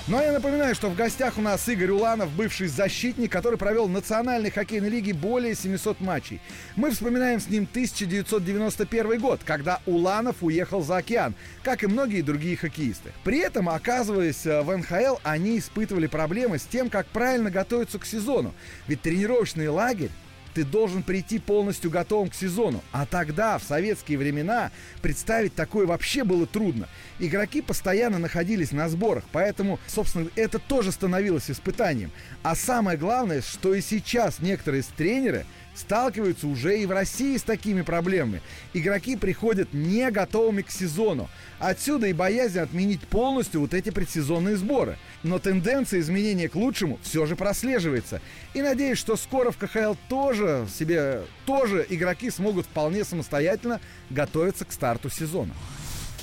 Ну 0.10 0.18
а 0.18 0.24
я 0.24 0.32
напоминаю, 0.32 0.74
что 0.74 0.90
в 0.90 0.96
гостях 0.96 1.38
у 1.38 1.42
нас 1.42 1.70
Игорь 1.70 1.92
Уланов, 1.92 2.32
бывший 2.32 2.66
защитник, 2.66 3.32
который 3.32 3.60
провел 3.60 3.86
в 3.86 3.92
Национальной 3.92 4.50
хоккейной 4.50 4.90
лиге 4.90 5.14
более 5.14 5.54
700 5.54 6.00
матчей. 6.00 6.42
Мы 6.76 6.90
вспоминаем 6.90 7.40
с 7.40 7.48
ним 7.48 7.68
1991 7.70 9.20
год, 9.20 9.42
когда 9.46 9.82
Уланов 9.86 10.38
уехал 10.42 10.82
за 10.82 10.98
океан, 10.98 11.36
как 11.62 11.84
и 11.84 11.88
многие 11.88 12.24
другие 12.24 12.58
хоккеисты. 12.58 13.12
При 13.24 13.38
этом, 13.38 13.70
оказываясь 13.70 14.48
э, 14.48 14.64
в 14.64 14.76
НХЛ, 14.76 15.18
они 15.22 15.60
испытывали 15.60 16.08
проблемы 16.08 16.58
с 16.58 16.64
тем, 16.64 16.90
как 16.90 17.06
правильно 17.06 17.52
готовиться 17.52 18.00
к 18.00 18.06
сезону. 18.08 18.56
Ведь 18.88 19.04
тренировочный 19.04 19.68
лагерь 19.68 20.10
ты 20.54 20.64
должен 20.64 21.04
прийти 21.04 21.40
полностью 21.40 21.92
готовым 21.92 22.30
к 22.30 22.36
сезону. 22.36 22.84
А 22.92 23.06
тогда, 23.06 23.58
в 23.58 23.64
советские 23.64 24.18
времена, 24.18 24.72
представить 25.02 25.56
такое 25.56 25.86
вообще 25.86 26.24
было 26.24 26.46
трудно. 26.46 26.88
Игроки 27.20 27.62
постоянно 27.62 28.20
находились 28.20 28.72
на 28.72 28.90
сборах, 28.90 29.24
поэтому, 29.32 29.80
собственно, 29.88 30.30
это 30.36 30.60
тоже 30.60 30.92
становилось 30.92 31.50
испытанием. 31.52 32.12
А 32.44 32.56
самое 32.56 32.98
главное, 32.98 33.42
что 33.42 33.74
и 33.74 33.82
сейчас 33.82 34.40
некоторые 34.40 34.84
тренеры– 34.96 35.46
сталкиваются 35.76 36.48
уже 36.48 36.80
и 36.80 36.86
в 36.86 36.92
России 36.92 37.38
с 37.38 37.44
такими 37.44 37.82
проблемами. 37.82 38.42
Игроки 38.74 39.16
приходят 39.16 39.74
не 39.74 40.10
готовыми 40.12 40.62
к 40.62 40.72
сезону. 40.72 41.30
Отсюда 41.60 42.08
и 42.08 42.14
боязнь 42.14 42.60
отменить 42.60 43.02
полностью 43.02 43.62
вот 43.62 43.74
эти 43.74 43.90
предсезонные 43.90 44.58
сборы. 44.58 44.98
Но 45.24 45.40
тенденция 45.40 46.00
изменения 46.00 46.50
к 46.50 46.56
лучшему 46.56 47.00
все 47.02 47.26
же 47.26 47.36
прослеживается. 47.36 48.22
И 48.54 48.62
надеюсь, 48.62 48.98
что 48.98 49.16
скоро 49.16 49.52
в 49.52 49.58
КХЛ 49.58 49.96
тоже 50.08 50.68
себе, 50.78 51.24
тоже 51.46 51.86
игроки 51.90 52.30
смогут 52.30 52.66
вполне 52.66 53.04
самостоятельно 53.04 53.80
готовиться 54.10 54.66
к 54.66 54.72
старту 54.72 55.10
сезона. 55.10 55.54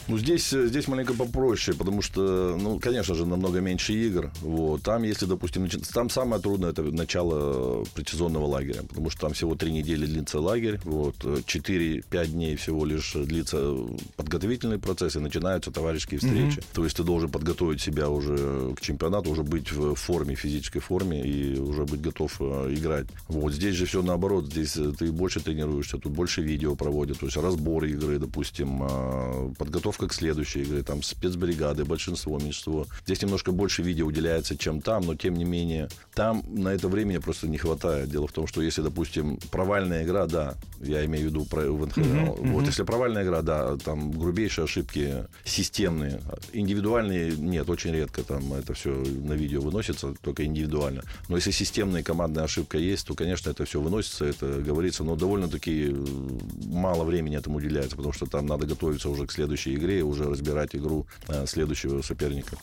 Ну, 0.08 0.18
здесь, 0.18 0.52
э, 0.52 0.66
здесь 0.66 0.86
маленько 0.88 1.14
попроще, 1.14 1.76
потому 1.76 2.00
что, 2.00 2.56
ну, 2.60 2.78
конечно 2.78 3.14
же, 3.14 3.26
намного 3.26 3.60
меньше 3.60 3.92
игр. 3.92 4.30
Вот. 4.40 4.82
Там, 4.82 5.02
если, 5.02 5.26
допустим, 5.26 5.68
там 5.92 6.10
самое 6.10 6.40
трудное 6.40 6.70
это 6.70 6.82
начало 6.82 7.84
предсезонного 7.94 8.46
лагеря, 8.46 8.82
потому 8.88 9.10
что 9.10 9.22
там 9.22 9.32
всего 9.32 9.56
три 9.56 9.72
недели 9.72 10.06
длится 10.06 10.40
лагерь, 10.40 10.78
вот, 10.84 11.16
4-5 11.16 12.26
дней 12.28 12.56
всего 12.56 12.84
лишь 12.84 13.12
длится 13.14 13.74
подготовительный 14.16 14.78
процесс, 14.78 15.16
и 15.16 15.18
начинаются 15.18 15.70
товарищеские 15.70 16.20
встречи. 16.20 16.58
Mm-hmm. 16.58 16.74
То 16.74 16.84
есть 16.84 16.96
ты 16.96 17.02
должен 17.02 17.30
подготовить 17.30 17.80
себя 17.80 18.08
уже 18.08 18.74
к 18.76 18.80
чемпионату, 18.80 19.30
уже 19.30 19.42
быть 19.42 19.72
в 19.72 19.94
форме, 19.94 20.36
физической 20.36 20.80
форме, 20.80 21.24
и 21.24 21.58
уже 21.58 21.84
быть 21.84 22.00
готов 22.00 22.36
э, 22.40 22.74
играть. 22.74 23.06
Вот 23.28 23.52
здесь 23.52 23.74
же 23.74 23.86
все 23.86 24.02
наоборот, 24.02 24.46
здесь 24.46 24.76
э, 24.76 24.92
ты 24.96 25.10
больше 25.10 25.40
тренируешься, 25.40 25.98
тут 25.98 26.12
больше 26.12 26.42
видео 26.42 26.76
проводят, 26.76 27.18
то 27.18 27.26
есть 27.26 27.36
разбор 27.36 27.84
игры, 27.84 28.18
допустим, 28.18 29.54
подготовка 29.58 29.95
подготовка 29.96 30.08
к 30.08 30.12
следующей 30.12 30.62
игре, 30.62 30.82
там 30.82 31.02
спецбригады, 31.02 31.84
большинство, 31.84 32.38
меньшинство. 32.38 32.86
Здесь 33.04 33.22
немножко 33.22 33.52
больше 33.52 33.82
видео 33.82 34.06
уделяется, 34.06 34.56
чем 34.56 34.80
там, 34.80 35.04
но 35.04 35.14
тем 35.14 35.34
не 35.34 35.44
менее, 35.44 35.88
там 36.14 36.42
на 36.48 36.68
это 36.68 36.88
времени 36.88 37.18
просто 37.18 37.48
не 37.48 37.58
хватает. 37.58 38.10
Дело 38.10 38.26
в 38.26 38.32
том, 38.32 38.46
что 38.46 38.62
если, 38.62 38.82
допустим, 38.82 39.38
провальная 39.50 40.04
игра, 40.04 40.26
да, 40.26 40.54
я 40.80 41.04
имею 41.04 41.28
в 41.28 41.30
виду 41.30 41.44
про 41.44 41.70
в 41.70 41.86
НХЛ, 41.86 42.00
uh-huh, 42.00 42.52
вот 42.52 42.66
если 42.66 42.84
провальная 42.84 43.24
игра, 43.24 43.42
да, 43.42 43.76
там 43.76 44.10
грубейшие 44.10 44.64
ошибки 44.64 45.26
системные, 45.44 46.20
индивидуальные 46.52 47.36
нет, 47.36 47.68
очень 47.70 47.92
редко 47.92 48.22
там 48.22 48.52
это 48.54 48.74
все 48.74 48.90
на 48.90 49.32
видео 49.32 49.60
выносится, 49.60 50.14
только 50.22 50.44
индивидуально. 50.44 51.02
Но 51.28 51.36
если 51.36 51.50
системная 51.50 52.02
командная 52.02 52.44
ошибка 52.44 52.78
есть, 52.78 53.06
то, 53.06 53.14
конечно, 53.14 53.50
это 53.50 53.64
все 53.64 53.80
выносится, 53.80 54.24
это 54.24 54.60
говорится, 54.60 55.04
но 55.04 55.16
довольно-таки 55.16 55.94
мало 56.66 57.04
времени 57.04 57.36
этому 57.36 57.56
уделяется, 57.56 57.96
потому 57.96 58.12
что 58.12 58.26
там 58.26 58.46
надо 58.46 58.66
готовиться 58.66 59.08
уже 59.08 59.26
к 59.26 59.32
следующей 59.32 59.74
игре 59.74 59.85
игре 59.86 60.00
и 60.00 60.02
уже 60.02 60.24
разбирать 60.24 60.74
игру 60.74 61.06
э, 61.28 61.46
следующего 61.46 62.02
соперника. 62.02 62.56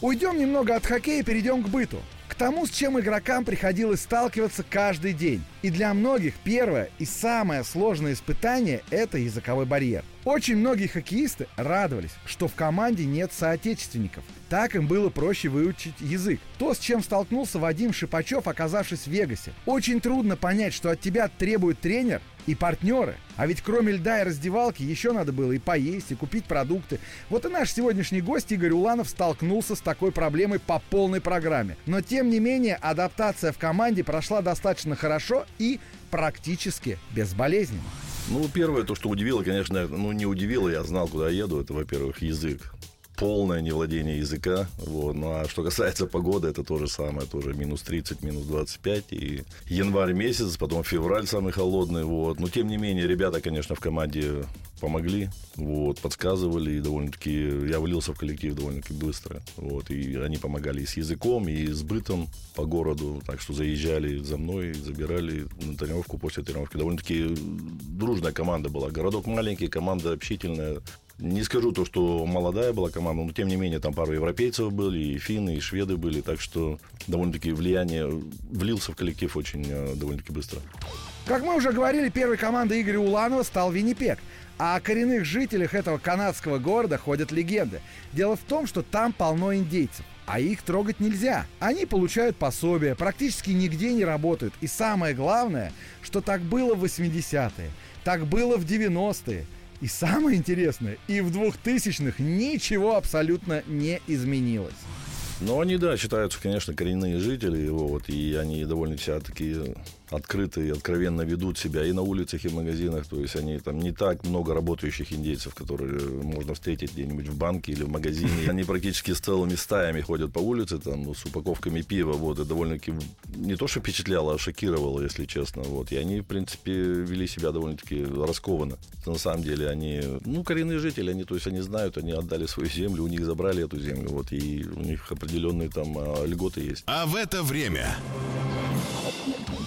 Уйдем 0.00 0.38
немного 0.38 0.74
от 0.74 0.84
хоккея 0.84 1.20
и 1.20 1.24
перейдем 1.24 1.62
к 1.62 1.68
быту. 1.68 1.98
К 2.28 2.34
тому, 2.34 2.66
с 2.66 2.70
чем 2.70 2.98
игрокам 2.98 3.44
приходилось 3.44 4.00
сталкиваться 4.00 4.64
каждый 4.68 5.12
день. 5.12 5.42
И 5.62 5.70
для 5.70 5.94
многих 5.94 6.34
первое 6.42 6.90
и 6.98 7.04
самое 7.04 7.64
сложное 7.64 8.14
испытание– 8.14 8.82
это 8.90 9.18
языковой 9.18 9.66
барьер. 9.66 10.04
Очень 10.24 10.56
многие 10.56 10.86
хоккеисты 10.86 11.48
радовались, 11.56 12.14
что 12.24 12.48
в 12.48 12.54
команде 12.54 13.04
нет 13.04 13.30
соотечественников. 13.32 14.24
Так 14.48 14.74
им 14.74 14.86
было 14.86 15.10
проще 15.10 15.50
выучить 15.50 16.00
язык. 16.00 16.40
То, 16.58 16.72
с 16.72 16.78
чем 16.78 17.02
столкнулся 17.02 17.58
Вадим 17.58 17.92
Шипачев, 17.92 18.48
оказавшись 18.48 19.06
в 19.06 19.08
Вегасе. 19.08 19.52
Очень 19.66 20.00
трудно 20.00 20.36
понять, 20.36 20.72
что 20.72 20.90
от 20.90 21.00
тебя 21.00 21.28
требует 21.28 21.78
тренер 21.80 22.22
и 22.46 22.54
партнеры. 22.54 23.16
А 23.36 23.46
ведь 23.46 23.60
кроме 23.60 23.92
льда 23.92 24.22
и 24.22 24.24
раздевалки 24.24 24.82
еще 24.82 25.12
надо 25.12 25.32
было 25.32 25.52
и 25.52 25.58
поесть, 25.58 26.10
и 26.10 26.14
купить 26.14 26.46
продукты. 26.46 27.00
Вот 27.28 27.44
и 27.44 27.48
наш 27.48 27.72
сегодняшний 27.72 28.22
гость 28.22 28.50
Игорь 28.52 28.72
Уланов 28.72 29.10
столкнулся 29.10 29.74
с 29.74 29.80
такой 29.80 30.10
проблемой 30.10 30.58
по 30.58 30.78
полной 30.78 31.20
программе. 31.20 31.76
Но 31.84 32.00
тем 32.00 32.30
не 32.30 32.40
менее 32.40 32.76
адаптация 32.76 33.52
в 33.52 33.58
команде 33.58 34.04
прошла 34.04 34.40
достаточно 34.40 34.96
хорошо 34.96 35.44
и 35.58 35.80
практически 36.10 36.98
безболезненно. 37.14 37.82
Ну, 38.28 38.48
первое, 38.52 38.84
то, 38.84 38.94
что 38.94 39.08
удивило, 39.08 39.42
конечно, 39.42 39.86
ну, 39.86 40.12
не 40.12 40.26
удивило, 40.26 40.68
я 40.68 40.82
знал, 40.82 41.08
куда 41.08 41.28
еду, 41.28 41.60
это, 41.60 41.74
во-первых, 41.74 42.22
язык 42.22 42.72
полное 43.16 43.60
невладение 43.60 44.18
языка. 44.18 44.68
Вот. 44.78 45.14
Ну 45.14 45.32
а 45.32 45.48
что 45.48 45.62
касается 45.62 46.06
погоды, 46.06 46.48
это 46.48 46.64
то 46.64 46.78
же 46.78 46.88
самое, 46.88 47.26
тоже 47.26 47.54
минус 47.54 47.82
30, 47.82 48.22
минус 48.22 48.44
25. 48.44 49.04
И 49.12 49.42
январь 49.68 50.12
месяц, 50.12 50.56
потом 50.56 50.84
февраль 50.84 51.26
самый 51.26 51.52
холодный. 51.52 52.04
Вот. 52.04 52.40
Но 52.40 52.48
тем 52.48 52.68
не 52.68 52.76
менее, 52.76 53.06
ребята, 53.06 53.40
конечно, 53.40 53.74
в 53.74 53.80
команде 53.80 54.44
помогли, 54.80 55.30
вот, 55.56 55.98
подсказывали, 56.00 56.72
и 56.72 56.80
довольно-таки 56.80 57.32
я 57.70 57.80
влился 57.80 58.12
в 58.12 58.18
коллектив 58.18 58.54
довольно-таки 58.54 58.92
быстро, 58.92 59.40
вот, 59.56 59.90
и 59.90 60.16
они 60.16 60.36
помогали 60.36 60.82
и 60.82 60.86
с 60.86 60.98
языком, 60.98 61.48
и 61.48 61.68
с 61.68 61.82
бытом 61.82 62.28
по 62.54 62.66
городу, 62.66 63.22
так 63.24 63.40
что 63.40 63.54
заезжали 63.54 64.18
за 64.18 64.36
мной, 64.36 64.74
забирали 64.74 65.46
на 65.62 65.76
тренировку 65.76 66.18
после 66.18 66.42
тренировки. 66.42 66.76
Довольно-таки 66.76 67.34
дружная 67.34 68.32
команда 68.32 68.68
была. 68.68 68.90
Городок 68.90 69.26
маленький, 69.26 69.68
команда 69.68 70.12
общительная, 70.12 70.82
не 71.18 71.42
скажу 71.42 71.72
то, 71.72 71.84
что 71.84 72.26
молодая 72.26 72.72
была 72.72 72.90
команда, 72.90 73.22
но 73.22 73.32
тем 73.32 73.48
не 73.48 73.56
менее 73.56 73.78
там 73.78 73.94
пару 73.94 74.12
европейцев 74.12 74.72
были, 74.72 74.98
и 74.98 75.18
финны, 75.18 75.56
и 75.56 75.60
шведы 75.60 75.96
были, 75.96 76.20
так 76.20 76.40
что 76.40 76.78
довольно-таки 77.06 77.52
влияние 77.52 78.08
влился 78.50 78.92
в 78.92 78.96
коллектив 78.96 79.36
очень 79.36 79.64
э, 79.68 79.94
довольно-таки 79.94 80.32
быстро. 80.32 80.60
Как 81.26 81.42
мы 81.42 81.56
уже 81.56 81.72
говорили, 81.72 82.08
первой 82.08 82.36
командой 82.36 82.82
Игоря 82.82 82.98
Уланова 82.98 83.42
стал 83.42 83.72
Виннипек. 83.72 84.18
А 84.56 84.76
о 84.76 84.80
коренных 84.80 85.24
жителях 85.24 85.74
этого 85.74 85.98
канадского 85.98 86.58
города 86.58 86.96
ходят 86.96 87.32
легенды. 87.32 87.80
Дело 88.12 88.36
в 88.36 88.40
том, 88.40 88.68
что 88.68 88.82
там 88.82 89.12
полно 89.12 89.54
индейцев 89.54 90.04
а 90.26 90.40
их 90.40 90.62
трогать 90.62 91.00
нельзя. 91.00 91.46
Они 91.60 91.86
получают 91.86 92.36
пособия, 92.36 92.94
практически 92.94 93.50
нигде 93.50 93.92
не 93.92 94.04
работают. 94.04 94.54
И 94.60 94.66
самое 94.66 95.14
главное, 95.14 95.72
что 96.02 96.20
так 96.20 96.40
было 96.40 96.74
в 96.74 96.84
80-е, 96.84 97.70
так 98.04 98.26
было 98.26 98.56
в 98.56 98.64
90-е. 98.64 99.46
И 99.80 99.86
самое 99.86 100.36
интересное, 100.36 100.98
и 101.08 101.20
в 101.20 101.30
2000-х 101.30 102.22
ничего 102.22 102.96
абсолютно 102.96 103.62
не 103.66 104.00
изменилось. 104.06 104.74
Ну, 105.40 105.60
они, 105.60 105.76
да, 105.76 105.96
считаются, 105.96 106.40
конечно, 106.40 106.74
коренные 106.74 107.18
жители 107.18 107.58
его, 107.58 107.88
вот, 107.88 108.08
и 108.08 108.34
они 108.34 108.64
довольно 108.64 108.96
себя 108.96 109.20
такие 109.20 109.74
открыто 110.10 110.60
и 110.60 110.70
откровенно 110.70 111.22
ведут 111.22 111.58
себя 111.58 111.84
и 111.84 111.92
на 111.92 112.02
улицах, 112.02 112.44
и 112.44 112.48
в 112.48 112.54
магазинах. 112.54 113.06
То 113.06 113.18
есть 113.20 113.36
они 113.36 113.58
там 113.58 113.78
не 113.78 113.92
так 113.92 114.24
много 114.24 114.54
работающих 114.54 115.12
индейцев, 115.12 115.54
которые 115.54 116.00
можно 116.22 116.54
встретить 116.54 116.92
где-нибудь 116.92 117.28
в 117.28 117.36
банке 117.36 117.72
или 117.72 117.84
в 117.84 117.88
магазине. 117.88 118.48
Они 118.48 118.64
практически 118.64 119.12
с 119.12 119.20
целыми 119.20 119.54
стаями 119.54 120.00
ходят 120.00 120.32
по 120.32 120.38
улице 120.38 120.78
там 120.78 121.14
с 121.14 121.24
упаковками 121.24 121.82
пива. 121.82 122.12
Вот, 122.12 122.38
и 122.38 122.44
довольно-таки 122.44 122.94
не 123.36 123.56
то, 123.56 123.66
что 123.66 123.80
впечатляло, 123.80 124.34
а 124.34 124.38
шокировало, 124.38 125.02
если 125.02 125.24
честно. 125.24 125.62
Вот. 125.62 125.92
И 125.92 125.96
они, 125.96 126.20
в 126.20 126.26
принципе, 126.26 126.72
вели 126.72 127.26
себя 127.26 127.50
довольно-таки 127.52 128.04
раскованно. 128.04 128.78
На 129.06 129.18
самом 129.18 129.42
деле 129.42 129.68
они, 129.68 130.02
ну, 130.24 130.42
коренные 130.44 130.78
жители, 130.78 131.10
они, 131.10 131.24
то 131.24 131.34
есть 131.34 131.46
они 131.46 131.60
знают, 131.60 131.98
они 131.98 132.12
отдали 132.12 132.46
свою 132.46 132.68
землю, 132.68 133.04
у 133.04 133.08
них 133.08 133.24
забрали 133.24 133.64
эту 133.64 133.78
землю, 133.78 134.10
вот, 134.10 134.32
и 134.32 134.64
у 134.64 134.80
них 134.80 135.10
определенные 135.10 135.68
там 135.68 135.96
а, 135.98 136.24
льготы 136.26 136.60
есть. 136.60 136.84
А 136.86 137.06
в 137.06 137.16
это 137.16 137.42
время... 137.42 137.96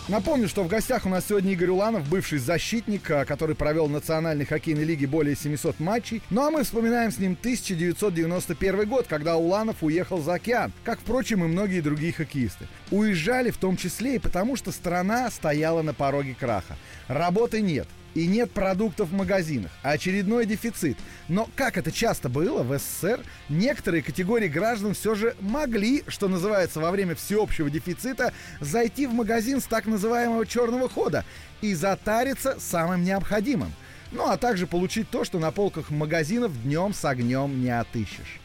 Напомню, 0.08 0.48
что 0.48 0.64
в 0.64 0.70
гостях 0.70 1.06
у 1.06 1.10
нас 1.10 1.26
сегодня 1.28 1.52
Игорь 1.52 1.70
Уланов, 1.70 2.08
бывший 2.08 2.38
защитник, 2.38 3.12
а, 3.12 3.26
который 3.26 3.58
провел 3.58 3.88
в 3.88 3.92
Национальной 3.92 4.46
хоккейной 4.46 4.86
лиге 4.86 5.06
более 5.06 5.36
700 5.36 5.82
матчей. 5.82 6.22
Ну 6.30 6.48
а 6.48 6.50
мы 6.50 6.64
вспоминаем 6.64 7.12
с 7.12 7.18
ним 7.18 7.34
1991 7.38 8.88
год, 8.88 9.08
когда 9.10 9.36
Уланов 9.36 9.84
уехал 9.84 10.20
за 10.20 10.36
океан, 10.36 10.72
как, 10.86 11.00
впрочем, 11.00 11.44
и 11.44 11.48
многие 11.48 11.82
другие 11.82 12.14
хоккеисты. 12.14 12.68
Уезжали 12.90 13.52
в 13.52 13.58
том 13.58 13.76
числе 13.76 14.16
и 14.16 14.20
потому, 14.20 14.56
что 14.56 14.72
страна 14.72 15.30
стояла 15.30 15.82
на 15.82 15.94
пороге 15.94 16.38
краха. 16.40 16.78
Работы 17.10 17.62
нет 17.62 17.90
и 18.18 18.26
нет 18.26 18.52
продуктов 18.52 19.10
в 19.10 19.14
магазинах, 19.14 19.70
очередной 19.84 20.48
дефицит. 20.48 20.98
Но, 21.28 21.48
как 21.56 21.78
это 21.78 21.92
часто 21.92 22.30
было 22.30 22.64
в 22.64 22.76
СССР, 22.76 23.20
некоторые 23.48 24.02
категории 24.02 24.48
граждан 24.48 24.96
все 24.96 25.14
же 25.14 25.36
могли, 25.40 26.04
что 26.08 26.28
называется, 26.28 26.80
во 26.80 26.90
время 26.90 27.14
всеобщего 27.14 27.70
дефицита, 27.70 28.34
зайти 28.60 29.06
в 29.06 29.14
магазин 29.14 29.62
с 29.62 29.66
так 29.66 29.86
называемого 29.86 30.48
черного 30.48 30.90
хода 30.90 31.26
и 31.62 31.76
затариться 31.76 32.58
самым 32.60 33.04
необходимым. 33.04 33.72
Ну, 34.12 34.28
а 34.28 34.38
также 34.38 34.66
получить 34.66 35.08
то, 35.12 35.24
что 35.24 35.38
на 35.38 35.52
полках 35.52 35.92
магазинов 35.92 36.52
днем 36.64 36.96
с 36.96 37.06
огнем 37.06 37.62
не 37.62 37.70
отыщешь. 37.70 38.40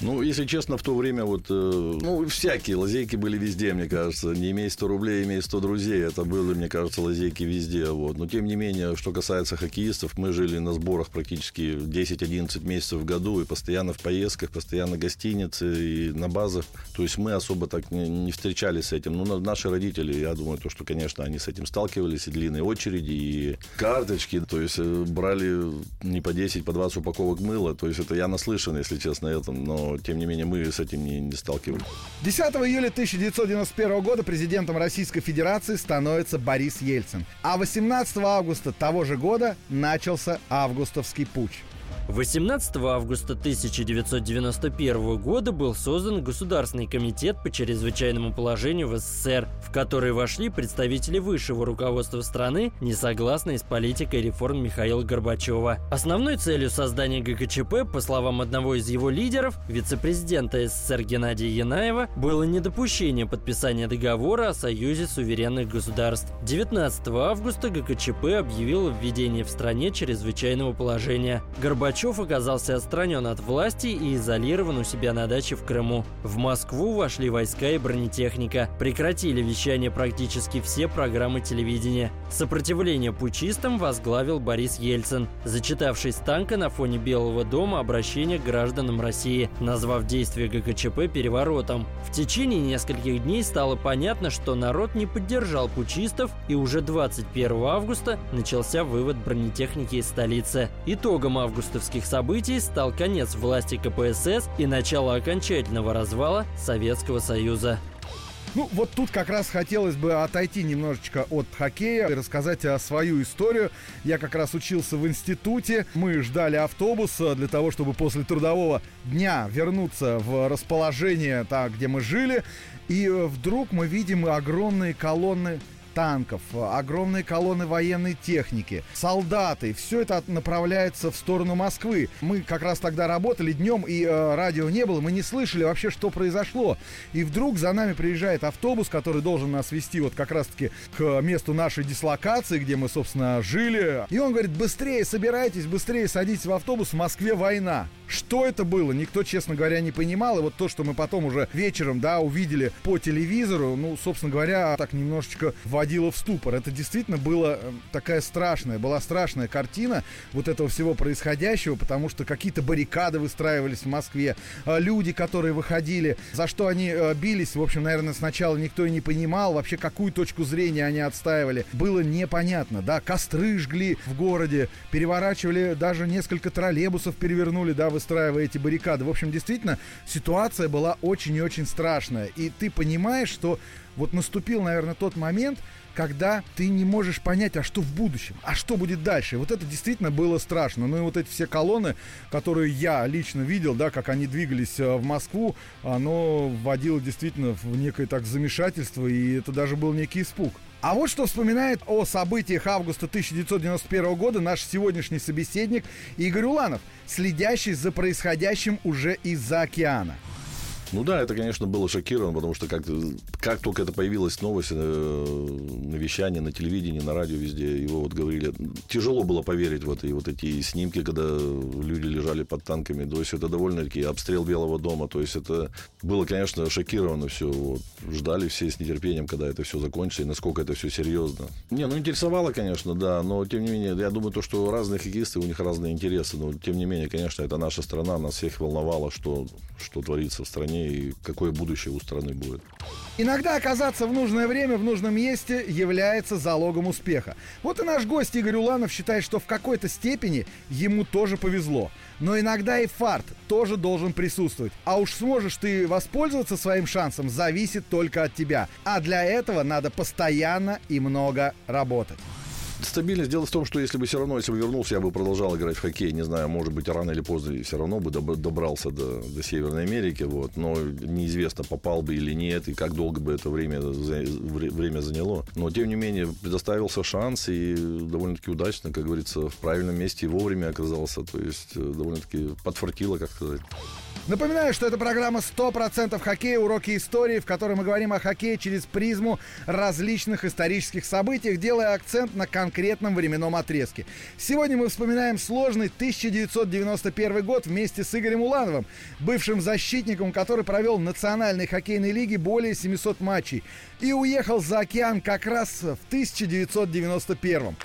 Ну, 0.00 0.22
если 0.22 0.44
честно, 0.44 0.76
в 0.76 0.82
то 0.82 0.94
время 0.94 1.24
вот, 1.24 1.46
э, 1.50 1.52
ну, 1.52 2.26
всякие 2.28 2.76
лазейки 2.76 3.16
были 3.16 3.36
везде, 3.36 3.74
мне 3.74 3.88
кажется. 3.88 4.28
Не 4.28 4.52
имей 4.52 4.70
100 4.70 4.86
рублей, 4.86 5.24
имей 5.24 5.42
100 5.42 5.60
друзей. 5.60 6.02
Это 6.02 6.24
были, 6.24 6.54
мне 6.54 6.68
кажется, 6.68 7.02
лазейки 7.02 7.42
везде. 7.42 7.86
Вот. 7.86 8.16
Но, 8.16 8.26
тем 8.26 8.44
не 8.44 8.54
менее, 8.54 8.94
что 8.96 9.12
касается 9.12 9.56
хоккеистов, 9.56 10.16
мы 10.16 10.32
жили 10.32 10.58
на 10.58 10.72
сборах 10.72 11.08
практически 11.08 11.74
10-11 11.74 12.64
месяцев 12.66 13.00
в 13.00 13.04
году 13.04 13.40
и 13.40 13.44
постоянно 13.44 13.92
в 13.92 13.98
поездках, 13.98 14.50
постоянно 14.50 14.96
в 14.96 14.98
гостинице 15.00 15.74
и 15.76 16.10
на 16.12 16.28
базах. 16.28 16.64
То 16.94 17.02
есть 17.02 17.18
мы 17.18 17.32
особо 17.32 17.66
так 17.66 17.90
не, 17.90 18.08
не 18.08 18.30
встречались 18.30 18.86
с 18.86 18.92
этим. 18.92 19.14
Ну, 19.14 19.40
наши 19.40 19.68
родители, 19.68 20.14
я 20.14 20.34
думаю, 20.34 20.58
то, 20.58 20.70
что, 20.70 20.84
конечно, 20.84 21.24
они 21.24 21.38
с 21.38 21.48
этим 21.48 21.66
сталкивались, 21.66 22.28
и 22.28 22.30
длинные 22.30 22.62
очереди, 22.62 23.12
и 23.12 23.56
карточки. 23.76 24.40
То 24.40 24.60
есть 24.60 24.78
э, 24.78 25.04
брали 25.08 25.72
не 26.02 26.20
по 26.20 26.32
10, 26.32 26.64
по 26.64 26.72
20 26.72 26.98
упаковок 26.98 27.40
мыла. 27.40 27.74
То 27.74 27.88
есть 27.88 27.98
это 27.98 28.14
я 28.14 28.28
наслышан, 28.28 28.78
если 28.78 28.96
честно, 28.96 29.26
этом. 29.26 29.64
Но 29.64 29.87
тем 29.96 30.18
не 30.18 30.26
менее 30.26 30.44
мы 30.44 30.64
с 30.64 30.80
этим 30.80 31.04
не, 31.04 31.20
не 31.20 31.32
сталкивались. 31.32 31.84
10 32.22 32.40
июля 32.40 32.88
1991 32.88 34.02
года 34.02 34.22
президентом 34.22 34.76
Российской 34.76 35.20
Федерации 35.20 35.76
становится 35.76 36.38
Борис 36.38 36.82
Ельцин. 36.82 37.24
А 37.42 37.56
18 37.56 38.16
августа 38.18 38.72
того 38.72 39.04
же 39.04 39.16
года 39.16 39.56
начался 39.68 40.38
августовский 40.50 41.26
путь. 41.26 41.62
18 42.08 42.74
августа 42.76 43.34
1991 43.34 45.18
года 45.18 45.52
был 45.52 45.74
создан 45.74 46.24
Государственный 46.24 46.86
комитет 46.86 47.36
по 47.42 47.50
чрезвычайному 47.50 48.32
положению 48.32 48.88
в 48.88 48.96
СССР, 48.96 49.46
в 49.62 49.70
который 49.70 50.12
вошли 50.12 50.48
представители 50.48 51.18
высшего 51.18 51.66
руководства 51.66 52.22
страны, 52.22 52.72
не 52.80 52.94
согласные 52.94 53.58
с 53.58 53.62
политикой 53.62 54.22
реформ 54.22 54.62
Михаила 54.62 55.02
Горбачева. 55.02 55.80
Основной 55.90 56.38
целью 56.38 56.70
создания 56.70 57.20
ГКЧП, 57.20 57.90
по 57.92 58.00
словам 58.00 58.40
одного 58.40 58.76
из 58.76 58.88
его 58.88 59.10
лидеров, 59.10 59.58
вице-президента 59.68 60.66
СССР 60.66 61.02
Геннадия 61.02 61.50
Янаева, 61.50 62.08
было 62.16 62.42
недопущение 62.44 63.26
подписания 63.26 63.86
договора 63.86 64.48
о 64.48 64.54
союзе 64.54 65.06
суверенных 65.06 65.68
государств. 65.68 66.32
19 66.44 67.08
августа 67.08 67.68
ГКЧП 67.68 68.38
объявил 68.38 68.90
введение 68.90 69.44
в 69.44 69.50
стране 69.50 69.90
чрезвычайного 69.90 70.72
положения. 70.72 71.42
Горбачев 71.60 71.97
Горбачев 71.98 72.20
оказался 72.20 72.76
отстранен 72.76 73.26
от 73.26 73.40
власти 73.40 73.88
и 73.88 74.14
изолирован 74.14 74.78
у 74.78 74.84
себя 74.84 75.12
на 75.12 75.26
даче 75.26 75.56
в 75.56 75.64
Крыму. 75.64 76.04
В 76.22 76.36
Москву 76.36 76.94
вошли 76.94 77.28
войска 77.28 77.70
и 77.70 77.78
бронетехника. 77.78 78.68
Прекратили 78.78 79.42
вещание 79.42 79.90
практически 79.90 80.60
все 80.60 80.86
программы 80.86 81.40
телевидения. 81.40 82.12
Сопротивление 82.30 83.12
пучистам 83.12 83.78
возглавил 83.78 84.38
Борис 84.38 84.78
Ельцин, 84.78 85.26
зачитавший 85.44 86.12
с 86.12 86.16
танка 86.16 86.56
на 86.56 86.70
фоне 86.70 86.98
Белого 86.98 87.42
дома 87.42 87.80
обращение 87.80 88.38
к 88.38 88.44
гражданам 88.44 89.00
России, 89.00 89.50
назвав 89.58 90.06
действие 90.06 90.48
ГКЧП 90.48 91.12
переворотом. 91.12 91.84
В 92.06 92.12
течение 92.12 92.60
нескольких 92.60 93.24
дней 93.24 93.42
стало 93.42 93.74
понятно, 93.74 94.30
что 94.30 94.54
народ 94.54 94.94
не 94.94 95.06
поддержал 95.06 95.68
пучистов, 95.68 96.30
и 96.46 96.54
уже 96.54 96.80
21 96.80 97.64
августа 97.64 98.20
начался 98.30 98.84
вывод 98.84 99.16
бронетехники 99.16 99.96
из 99.96 100.06
столицы. 100.06 100.68
Итогом 100.86 101.38
августовского 101.38 101.87
исторических 101.88 102.04
событий 102.04 102.60
стал 102.60 102.92
конец 102.92 103.34
власти 103.34 103.76
КПСС 103.76 104.48
и 104.58 104.66
начало 104.66 105.16
окончательного 105.16 105.94
развала 105.94 106.46
Советского 106.56 107.18
Союза. 107.18 107.78
Ну, 108.54 108.68
вот 108.72 108.90
тут 108.90 109.10
как 109.10 109.30
раз 109.30 109.48
хотелось 109.48 109.96
бы 109.96 110.22
отойти 110.22 110.62
немножечко 110.62 111.26
от 111.30 111.46
хоккея 111.56 112.08
и 112.08 112.14
рассказать 112.14 112.64
о 112.64 112.78
свою 112.78 113.22
историю. 113.22 113.70
Я 114.04 114.18
как 114.18 114.34
раз 114.34 114.54
учился 114.54 114.96
в 114.96 115.06
институте. 115.06 115.86
Мы 115.94 116.20
ждали 116.22 116.56
автобуса 116.56 117.34
для 117.34 117.48
того, 117.48 117.70
чтобы 117.70 117.94
после 117.94 118.22
трудового 118.22 118.82
дня 119.04 119.48
вернуться 119.50 120.18
в 120.18 120.48
расположение, 120.48 121.44
там, 121.44 121.70
где 121.72 121.88
мы 121.88 122.00
жили. 122.00 122.42
И 122.88 123.08
вдруг 123.08 123.72
мы 123.72 123.86
видим 123.86 124.26
огромные 124.26 124.92
колонны 124.92 125.60
танков, 125.98 126.42
огромные 126.54 127.24
колонны 127.24 127.66
военной 127.66 128.14
техники, 128.14 128.84
солдаты. 128.94 129.74
Все 129.74 130.02
это 130.02 130.22
направляется 130.28 131.10
в 131.10 131.16
сторону 131.16 131.56
Москвы. 131.56 132.08
Мы 132.20 132.42
как 132.42 132.62
раз 132.62 132.78
тогда 132.78 133.08
работали 133.08 133.50
днем, 133.50 133.82
и 133.82 134.04
э, 134.04 134.34
радио 134.36 134.70
не 134.70 134.86
было, 134.86 135.00
мы 135.00 135.10
не 135.10 135.22
слышали 135.22 135.64
вообще, 135.64 135.90
что 135.90 136.10
произошло. 136.10 136.78
И 137.12 137.24
вдруг 137.24 137.58
за 137.58 137.72
нами 137.72 137.94
приезжает 137.94 138.44
автобус, 138.44 138.88
который 138.88 139.22
должен 139.22 139.50
нас 139.50 139.72
вести 139.72 139.98
вот 139.98 140.14
как 140.14 140.30
раз-таки 140.30 140.70
к 140.96 141.20
месту 141.20 141.52
нашей 141.52 141.82
дислокации, 141.82 142.60
где 142.60 142.76
мы, 142.76 142.88
собственно, 142.88 143.42
жили. 143.42 144.06
И 144.08 144.20
он 144.20 144.30
говорит, 144.30 144.52
быстрее 144.52 145.04
собирайтесь, 145.04 145.66
быстрее 145.66 146.06
садитесь 146.06 146.46
в 146.46 146.52
автобус, 146.52 146.90
в 146.90 146.94
Москве 146.94 147.34
война. 147.34 147.88
Что 148.06 148.46
это 148.46 148.64
было, 148.64 148.92
никто, 148.92 149.22
честно 149.24 149.54
говоря, 149.54 149.80
не 149.80 149.90
понимал. 149.90 150.38
И 150.38 150.42
вот 150.42 150.54
то, 150.54 150.68
что 150.68 150.84
мы 150.84 150.94
потом 150.94 151.24
уже 151.24 151.48
вечером, 151.52 151.98
да, 151.98 152.20
увидели 152.20 152.70
по 152.84 152.98
телевизору, 152.98 153.74
ну, 153.76 153.98
собственно 154.02 154.30
говоря, 154.32 154.76
так 154.76 154.92
немножечко 154.92 155.54
вводило 155.88 156.10
в 156.10 156.16
ступор. 156.16 156.54
Это 156.54 156.70
действительно 156.70 157.16
была 157.16 157.56
э, 157.60 157.72
такая 157.92 158.20
страшная, 158.20 158.78
была 158.78 159.00
страшная 159.00 159.48
картина 159.48 160.04
вот 160.34 160.46
этого 160.46 160.68
всего 160.68 160.92
происходящего, 160.92 161.76
потому 161.76 162.10
что 162.10 162.26
какие-то 162.26 162.60
баррикады 162.60 163.18
выстраивались 163.18 163.80
в 163.80 163.86
Москве, 163.86 164.36
а 164.66 164.78
люди, 164.78 165.12
которые 165.12 165.54
выходили, 165.54 166.18
за 166.34 166.46
что 166.46 166.66
они 166.66 166.90
э, 166.90 167.14
бились, 167.14 167.56
в 167.56 167.62
общем, 167.62 167.84
наверное, 167.84 168.12
сначала 168.12 168.58
никто 168.58 168.84
и 168.84 168.90
не 168.90 169.00
понимал, 169.00 169.54
вообще 169.54 169.78
какую 169.78 170.12
точку 170.12 170.44
зрения 170.44 170.84
они 170.84 171.00
отстаивали, 171.00 171.64
было 171.72 172.00
непонятно, 172.00 172.82
да, 172.82 173.00
костры 173.00 173.58
жгли 173.58 173.96
в 174.04 174.14
городе, 174.14 174.68
переворачивали, 174.90 175.72
даже 175.72 176.06
несколько 176.06 176.50
троллейбусов 176.50 177.16
перевернули, 177.16 177.72
да, 177.72 177.88
выстраивая 177.88 178.44
эти 178.44 178.58
баррикады. 178.58 179.06
В 179.06 179.10
общем, 179.10 179.30
действительно, 179.30 179.78
ситуация 180.06 180.68
была 180.68 180.98
очень 181.00 181.34
и 181.34 181.40
очень 181.40 181.66
страшная. 181.66 182.26
И 182.36 182.50
ты 182.50 182.70
понимаешь, 182.70 183.30
что 183.30 183.58
вот 183.98 184.12
наступил, 184.12 184.62
наверное, 184.62 184.94
тот 184.94 185.16
момент, 185.16 185.58
когда 185.94 186.44
ты 186.54 186.68
не 186.68 186.84
можешь 186.84 187.20
понять, 187.20 187.56
а 187.56 187.64
что 187.64 187.80
в 187.80 187.92
будущем, 187.92 188.36
а 188.42 188.54
что 188.54 188.76
будет 188.76 189.02
дальше. 189.02 189.36
Вот 189.36 189.50
это 189.50 189.66
действительно 189.66 190.12
было 190.12 190.38
страшно. 190.38 190.86
Ну 190.86 190.98
и 190.98 191.00
вот 191.00 191.16
эти 191.16 191.28
все 191.28 191.48
колонны, 191.48 191.96
которые 192.30 192.72
я 192.72 193.04
лично 193.06 193.42
видел, 193.42 193.74
да, 193.74 193.90
как 193.90 194.08
они 194.08 194.28
двигались 194.28 194.78
э, 194.78 194.94
в 194.94 195.04
Москву, 195.04 195.56
оно 195.82 196.48
вводило 196.48 197.00
действительно 197.00 197.56
в 197.60 197.76
некое 197.76 198.06
так 198.06 198.24
замешательство, 198.24 199.08
и 199.08 199.38
это 199.38 199.50
даже 199.50 199.74
был 199.74 199.92
некий 199.92 200.22
испуг. 200.22 200.54
А 200.80 200.94
вот 200.94 201.10
что 201.10 201.26
вспоминает 201.26 201.80
о 201.86 202.04
событиях 202.04 202.68
августа 202.68 203.06
1991 203.06 204.14
года 204.14 204.40
наш 204.40 204.62
сегодняшний 204.62 205.18
собеседник 205.18 205.84
Игорь 206.16 206.44
Уланов, 206.44 206.80
следящий 207.06 207.72
за 207.72 207.90
происходящим 207.90 208.78
уже 208.84 209.18
из-за 209.24 209.62
океана. 209.62 210.14
Ну 210.92 211.04
да, 211.04 211.20
это, 211.20 211.34
конечно, 211.34 211.66
было 211.66 211.88
шокировано, 211.88 212.32
потому 212.32 212.54
что 212.54 212.66
как 212.66 212.84
как 213.40 213.60
только 213.60 213.82
это 213.82 213.92
появилась 213.92 214.40
новость 214.40 214.70
э, 214.72 215.46
на 215.82 215.96
вещании, 215.96 216.40
на 216.40 216.52
телевидении, 216.52 217.00
на 217.00 217.14
радио, 217.14 217.36
везде, 217.36 217.82
его 217.82 218.00
вот 218.00 218.14
говорили, 218.14 218.52
тяжело 218.88 219.22
было 219.22 219.42
поверить 219.42 219.84
в 219.84 219.92
это, 219.92 220.06
и 220.06 220.12
вот 220.12 220.28
эти 220.28 220.60
снимки, 220.62 221.02
когда 221.02 221.22
люди 221.22 222.06
лежали 222.06 222.42
под 222.42 222.64
танками, 222.64 223.08
то 223.08 223.18
есть 223.18 223.34
это 223.34 223.48
довольно-таки 223.48 224.02
обстрел 224.02 224.44
Белого 224.44 224.78
дома, 224.78 225.08
то 225.08 225.20
есть 225.20 225.36
это 225.36 225.70
было, 226.02 226.24
конечно, 226.24 226.68
шокировано 226.70 227.28
все, 227.28 227.50
вот. 227.50 227.82
ждали 228.10 228.48
все 228.48 228.70
с 228.70 228.80
нетерпением, 228.80 229.26
когда 229.26 229.46
это 229.46 229.62
все 229.62 229.78
закончится, 229.78 230.22
и 230.22 230.26
насколько 230.26 230.62
это 230.62 230.74
все 230.74 230.90
серьезно. 230.90 231.46
Не, 231.70 231.86
ну 231.86 231.98
интересовало, 231.98 232.52
конечно, 232.52 232.94
да, 232.94 233.22
но 233.22 233.44
тем 233.44 233.62
не 233.62 233.70
менее, 233.70 233.96
я 233.96 234.10
думаю, 234.10 234.32
то, 234.32 234.42
что 234.42 234.70
разные 234.70 234.98
хоккеисты, 234.98 235.38
у 235.38 235.44
них 235.44 235.60
разные 235.60 235.92
интересы, 235.92 236.36
но 236.38 236.52
тем 236.54 236.78
не 236.78 236.86
менее, 236.86 237.08
конечно, 237.08 237.42
это 237.42 237.58
наша 237.58 237.82
страна, 237.82 238.18
нас 238.18 238.34
всех 238.34 238.60
волновало, 238.60 239.10
что, 239.10 239.46
что 239.78 240.00
творится 240.02 240.44
в 240.44 240.48
стране 240.48 240.77
и 240.86 241.14
какое 241.22 241.52
будущее 241.52 241.94
у 241.94 242.00
страны 242.00 242.34
будет. 242.34 242.60
Иногда 243.20 243.56
оказаться 243.56 244.06
в 244.06 244.12
нужное 244.12 244.46
время 244.46 244.76
в 244.76 244.84
нужном 244.84 245.14
месте 245.14 245.64
является 245.66 246.36
залогом 246.36 246.86
успеха. 246.86 247.36
Вот 247.62 247.80
и 247.80 247.82
наш 247.82 248.06
гость 248.06 248.36
Игорь 248.36 248.54
Уланов 248.54 248.92
считает, 248.92 249.24
что 249.24 249.40
в 249.40 249.44
какой-то 249.44 249.88
степени 249.88 250.46
ему 250.70 251.04
тоже 251.04 251.36
повезло. 251.36 251.90
Но 252.20 252.38
иногда 252.38 252.78
и 252.78 252.86
фарт 252.86 253.26
тоже 253.48 253.76
должен 253.76 254.12
присутствовать. 254.12 254.72
А 254.84 254.98
уж 254.98 255.14
сможешь 255.14 255.56
ты 255.56 255.88
воспользоваться 255.88 256.56
своим 256.56 256.86
шансом, 256.86 257.28
зависит 257.28 257.88
только 257.88 258.22
от 258.22 258.34
тебя. 258.34 258.68
А 258.84 259.00
для 259.00 259.24
этого 259.24 259.64
надо 259.64 259.90
постоянно 259.90 260.78
и 260.88 261.00
много 261.00 261.54
работать. 261.66 262.18
Стабильность. 262.82 263.30
Дело 263.30 263.44
в 263.44 263.50
том, 263.50 263.64
что 263.64 263.80
если 263.80 263.98
бы 263.98 264.06
все 264.06 264.18
равно, 264.18 264.36
если 264.36 264.52
бы 264.52 264.58
вернулся, 264.58 264.94
я 264.94 265.00
бы 265.00 265.10
продолжал 265.10 265.56
играть 265.56 265.76
в 265.76 265.80
хоккей. 265.80 266.12
Не 266.12 266.24
знаю, 266.24 266.48
может 266.48 266.72
быть, 266.72 266.88
рано 266.88 267.10
или 267.10 267.20
поздно 267.20 267.62
все 267.62 267.76
равно 267.76 267.98
бы 268.00 268.10
добрался 268.36 268.90
до, 268.90 269.22
до 269.22 269.42
Северной 269.42 269.84
Америки. 269.84 270.22
Вот. 270.22 270.56
Но 270.56 270.74
неизвестно, 270.76 271.64
попал 271.64 272.02
бы 272.02 272.14
или 272.14 272.32
нет, 272.32 272.68
и 272.68 272.74
как 272.74 272.94
долго 272.94 273.20
бы 273.20 273.32
это 273.32 273.50
время, 273.50 273.80
время 273.80 275.00
заняло. 275.00 275.44
Но, 275.56 275.70
тем 275.70 275.88
не 275.88 275.96
менее, 275.96 276.28
предоставился 276.40 277.02
шанс, 277.02 277.48
и 277.48 277.74
довольно-таки 277.74 278.50
удачно, 278.50 278.92
как 278.92 279.04
говорится, 279.04 279.48
в 279.48 279.56
правильном 279.56 279.98
месте 279.98 280.26
и 280.26 280.28
вовремя 280.28 280.68
оказался. 280.68 281.22
То 281.22 281.38
есть, 281.38 281.72
э, 281.74 281.80
довольно-таки 281.80 282.50
подфартило, 282.62 283.18
как 283.18 283.30
сказать. 283.30 283.60
Напоминаю, 284.28 284.74
что 284.74 284.86
это 284.86 284.98
программа 284.98 285.40
100% 285.40 286.18
хоккея, 286.18 286.58
уроки 286.58 286.94
истории, 286.94 287.38
в 287.38 287.46
которой 287.46 287.76
мы 287.76 287.82
говорим 287.82 288.12
о 288.12 288.20
хоккее 288.20 288.58
через 288.58 288.84
призму 288.84 289.40
различных 289.64 290.44
исторических 290.44 291.06
событий, 291.06 291.56
делая 291.56 291.94
акцент 291.94 292.34
на 292.34 292.46
конкретном 292.46 293.14
временном 293.14 293.56
отрезке. 293.56 294.04
Сегодня 294.36 294.76
мы 294.76 294.88
вспоминаем 294.88 295.38
сложный 295.38 295.86
1991 295.86 297.42
год 297.42 297.66
вместе 297.66 298.04
с 298.04 298.14
Игорем 298.14 298.42
Улановым, 298.42 298.84
бывшим 299.18 299.62
защитником, 299.62 300.30
который 300.32 300.62
провел 300.62 300.98
в 300.98 301.02
Национальной 301.02 301.66
хоккейной 301.66 302.12
лиге 302.12 302.36
более 302.36 302.74
700 302.74 303.20
матчей 303.20 303.64
и 303.98 304.12
уехал 304.12 304.60
за 304.60 304.80
океан 304.80 305.22
как 305.22 305.46
раз 305.46 305.80
в 305.80 305.96
1991. 306.08 307.76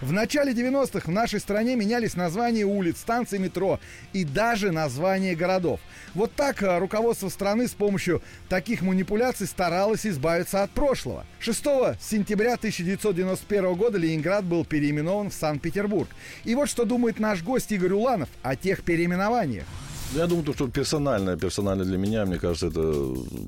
В 0.00 0.12
начале 0.12 0.52
90-х 0.52 1.08
в 1.08 1.12
нашей 1.12 1.38
стране 1.38 1.76
менялись 1.76 2.16
названия 2.16 2.64
улиц, 2.64 2.98
станций 2.98 3.38
метро 3.38 3.78
и 4.12 4.24
даже 4.24 4.72
названия 4.72 5.36
городов. 5.36 5.80
Вот 6.14 6.32
так 6.34 6.62
э, 6.62 6.78
руководство 6.78 7.28
страны 7.28 7.68
с 7.68 7.72
помощью 7.72 8.20
таких 8.48 8.82
манипуляций 8.82 9.46
старалось 9.46 10.04
избавиться 10.04 10.64
от 10.64 10.70
прошлого. 10.72 11.24
6 11.38 11.64
сентября 12.00 12.54
1991 12.54 13.74
года 13.74 13.96
Ленинград 13.96 14.44
был 14.44 14.64
переименован 14.64 15.30
в 15.30 15.34
Санкт-Петербург. 15.34 16.08
И 16.42 16.54
вот 16.54 16.68
что 16.68 16.84
думает 16.84 17.20
наш 17.20 17.42
гость 17.42 17.70
Игорь 17.70 17.92
Уланов 17.92 18.28
о 18.42 18.56
тех 18.56 18.82
переименованиях. 18.82 19.64
Я 20.12 20.26
думаю, 20.26 20.52
что 20.54 20.68
персонально, 20.68 21.36
персонально 21.36 21.84
для 21.84 21.98
меня, 21.98 22.24
мне 22.24 22.38
кажется, 22.38 22.68
это 22.68 22.80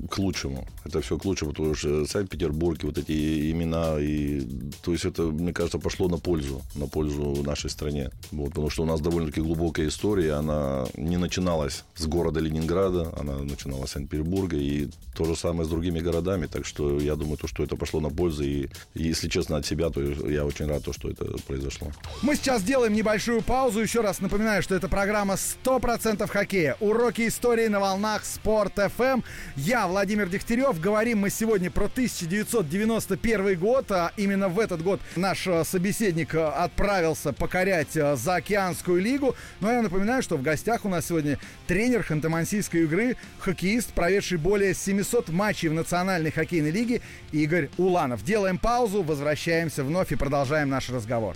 к 0.09 0.17
лучшему. 0.17 0.67
Это 0.83 0.99
все 1.01 1.17
к 1.17 1.23
лучшему, 1.25 1.51
потому 1.51 1.75
что 1.75 2.05
Санкт-Петербург, 2.05 2.83
вот 2.83 2.97
эти 2.97 3.51
имена, 3.51 3.97
и, 3.99 4.41
то 4.81 4.91
есть 4.91 5.05
это, 5.05 5.21
мне 5.21 5.53
кажется, 5.53 5.79
пошло 5.79 6.09
на 6.09 6.17
пользу, 6.17 6.61
на 6.75 6.87
пользу 6.87 7.41
нашей 7.43 7.69
стране. 7.69 8.09
Вот, 8.31 8.49
потому 8.49 8.69
что 8.69 8.83
у 8.83 8.85
нас 8.85 8.99
довольно-таки 8.99 9.39
глубокая 9.39 9.87
история, 9.87 10.33
она 10.33 10.85
не 10.97 11.15
начиналась 11.17 11.85
с 11.95 12.05
города 12.05 12.41
Ленинграда, 12.41 13.13
она 13.17 13.37
начиналась 13.37 13.91
с 13.91 13.93
Санкт-Петербурга, 13.93 14.57
и 14.57 14.89
то 15.15 15.23
же 15.23 15.35
самое 15.37 15.65
с 15.65 15.69
другими 15.69 15.99
городами, 15.99 16.47
так 16.47 16.65
что 16.65 16.99
я 16.99 17.15
думаю, 17.15 17.37
то, 17.37 17.47
что 17.47 17.63
это 17.63 17.77
пошло 17.77 18.01
на 18.01 18.09
пользу, 18.09 18.43
и, 18.43 18.67
если 18.93 19.29
честно, 19.29 19.57
от 19.57 19.65
себя, 19.65 19.89
то 19.89 20.01
я 20.01 20.45
очень 20.45 20.65
рад, 20.65 20.83
то, 20.83 20.91
что 20.91 21.09
это 21.09 21.25
произошло. 21.47 21.91
Мы 22.21 22.35
сейчас 22.35 22.61
делаем 22.63 22.93
небольшую 22.93 23.41
паузу, 23.41 23.79
еще 23.79 24.01
раз 24.01 24.19
напоминаю, 24.19 24.61
что 24.61 24.75
это 24.75 24.89
программа 24.89 25.35
100% 25.63 26.27
хоккей 26.27 26.46
хоккея. 26.47 26.77
Уроки 26.79 27.27
истории 27.27 27.67
на 27.67 27.81
волнах 27.81 28.23
Спорт 28.23 28.73
ФМ. 28.75 29.21
Я, 29.57 29.85
Владимир 29.85 30.29
Дегтярев. 30.29 30.79
Говорим 30.79 31.19
мы 31.19 31.29
сегодня 31.29 31.69
про 31.69 31.85
1991 31.85 33.59
год. 33.59 33.91
А 33.91 34.13
именно 34.15 34.47
в 34.47 34.57
этот 34.57 34.81
год 34.81 35.01
наш 35.17 35.45
э, 35.45 35.65
собеседник 35.65 36.33
э, 36.33 36.41
отправился 36.41 37.33
покорять 37.33 37.97
э, 37.97 38.15
заокеанскую 38.15 39.01
лигу. 39.01 39.35
Но 39.59 39.73
я 39.73 39.81
напоминаю, 39.81 40.23
что 40.23 40.37
в 40.37 40.41
гостях 40.41 40.85
у 40.85 40.89
нас 40.89 41.07
сегодня 41.07 41.37
тренер 41.67 42.05
ханты-мансийской 42.07 42.83
игры, 42.83 43.17
хоккеист, 43.39 43.91
проведший 43.91 44.37
более 44.37 44.73
700 44.73 45.27
матчей 45.27 45.67
в 45.67 45.73
Национальной 45.73 46.31
хоккейной 46.31 46.71
лиге 46.71 47.01
Игорь 47.33 47.69
Уланов. 47.77 48.23
Делаем 48.23 48.57
паузу, 48.57 49.03
возвращаемся 49.03 49.83
вновь 49.83 50.13
и 50.13 50.15
продолжаем 50.15 50.69
наш 50.69 50.89
разговор. 50.89 51.35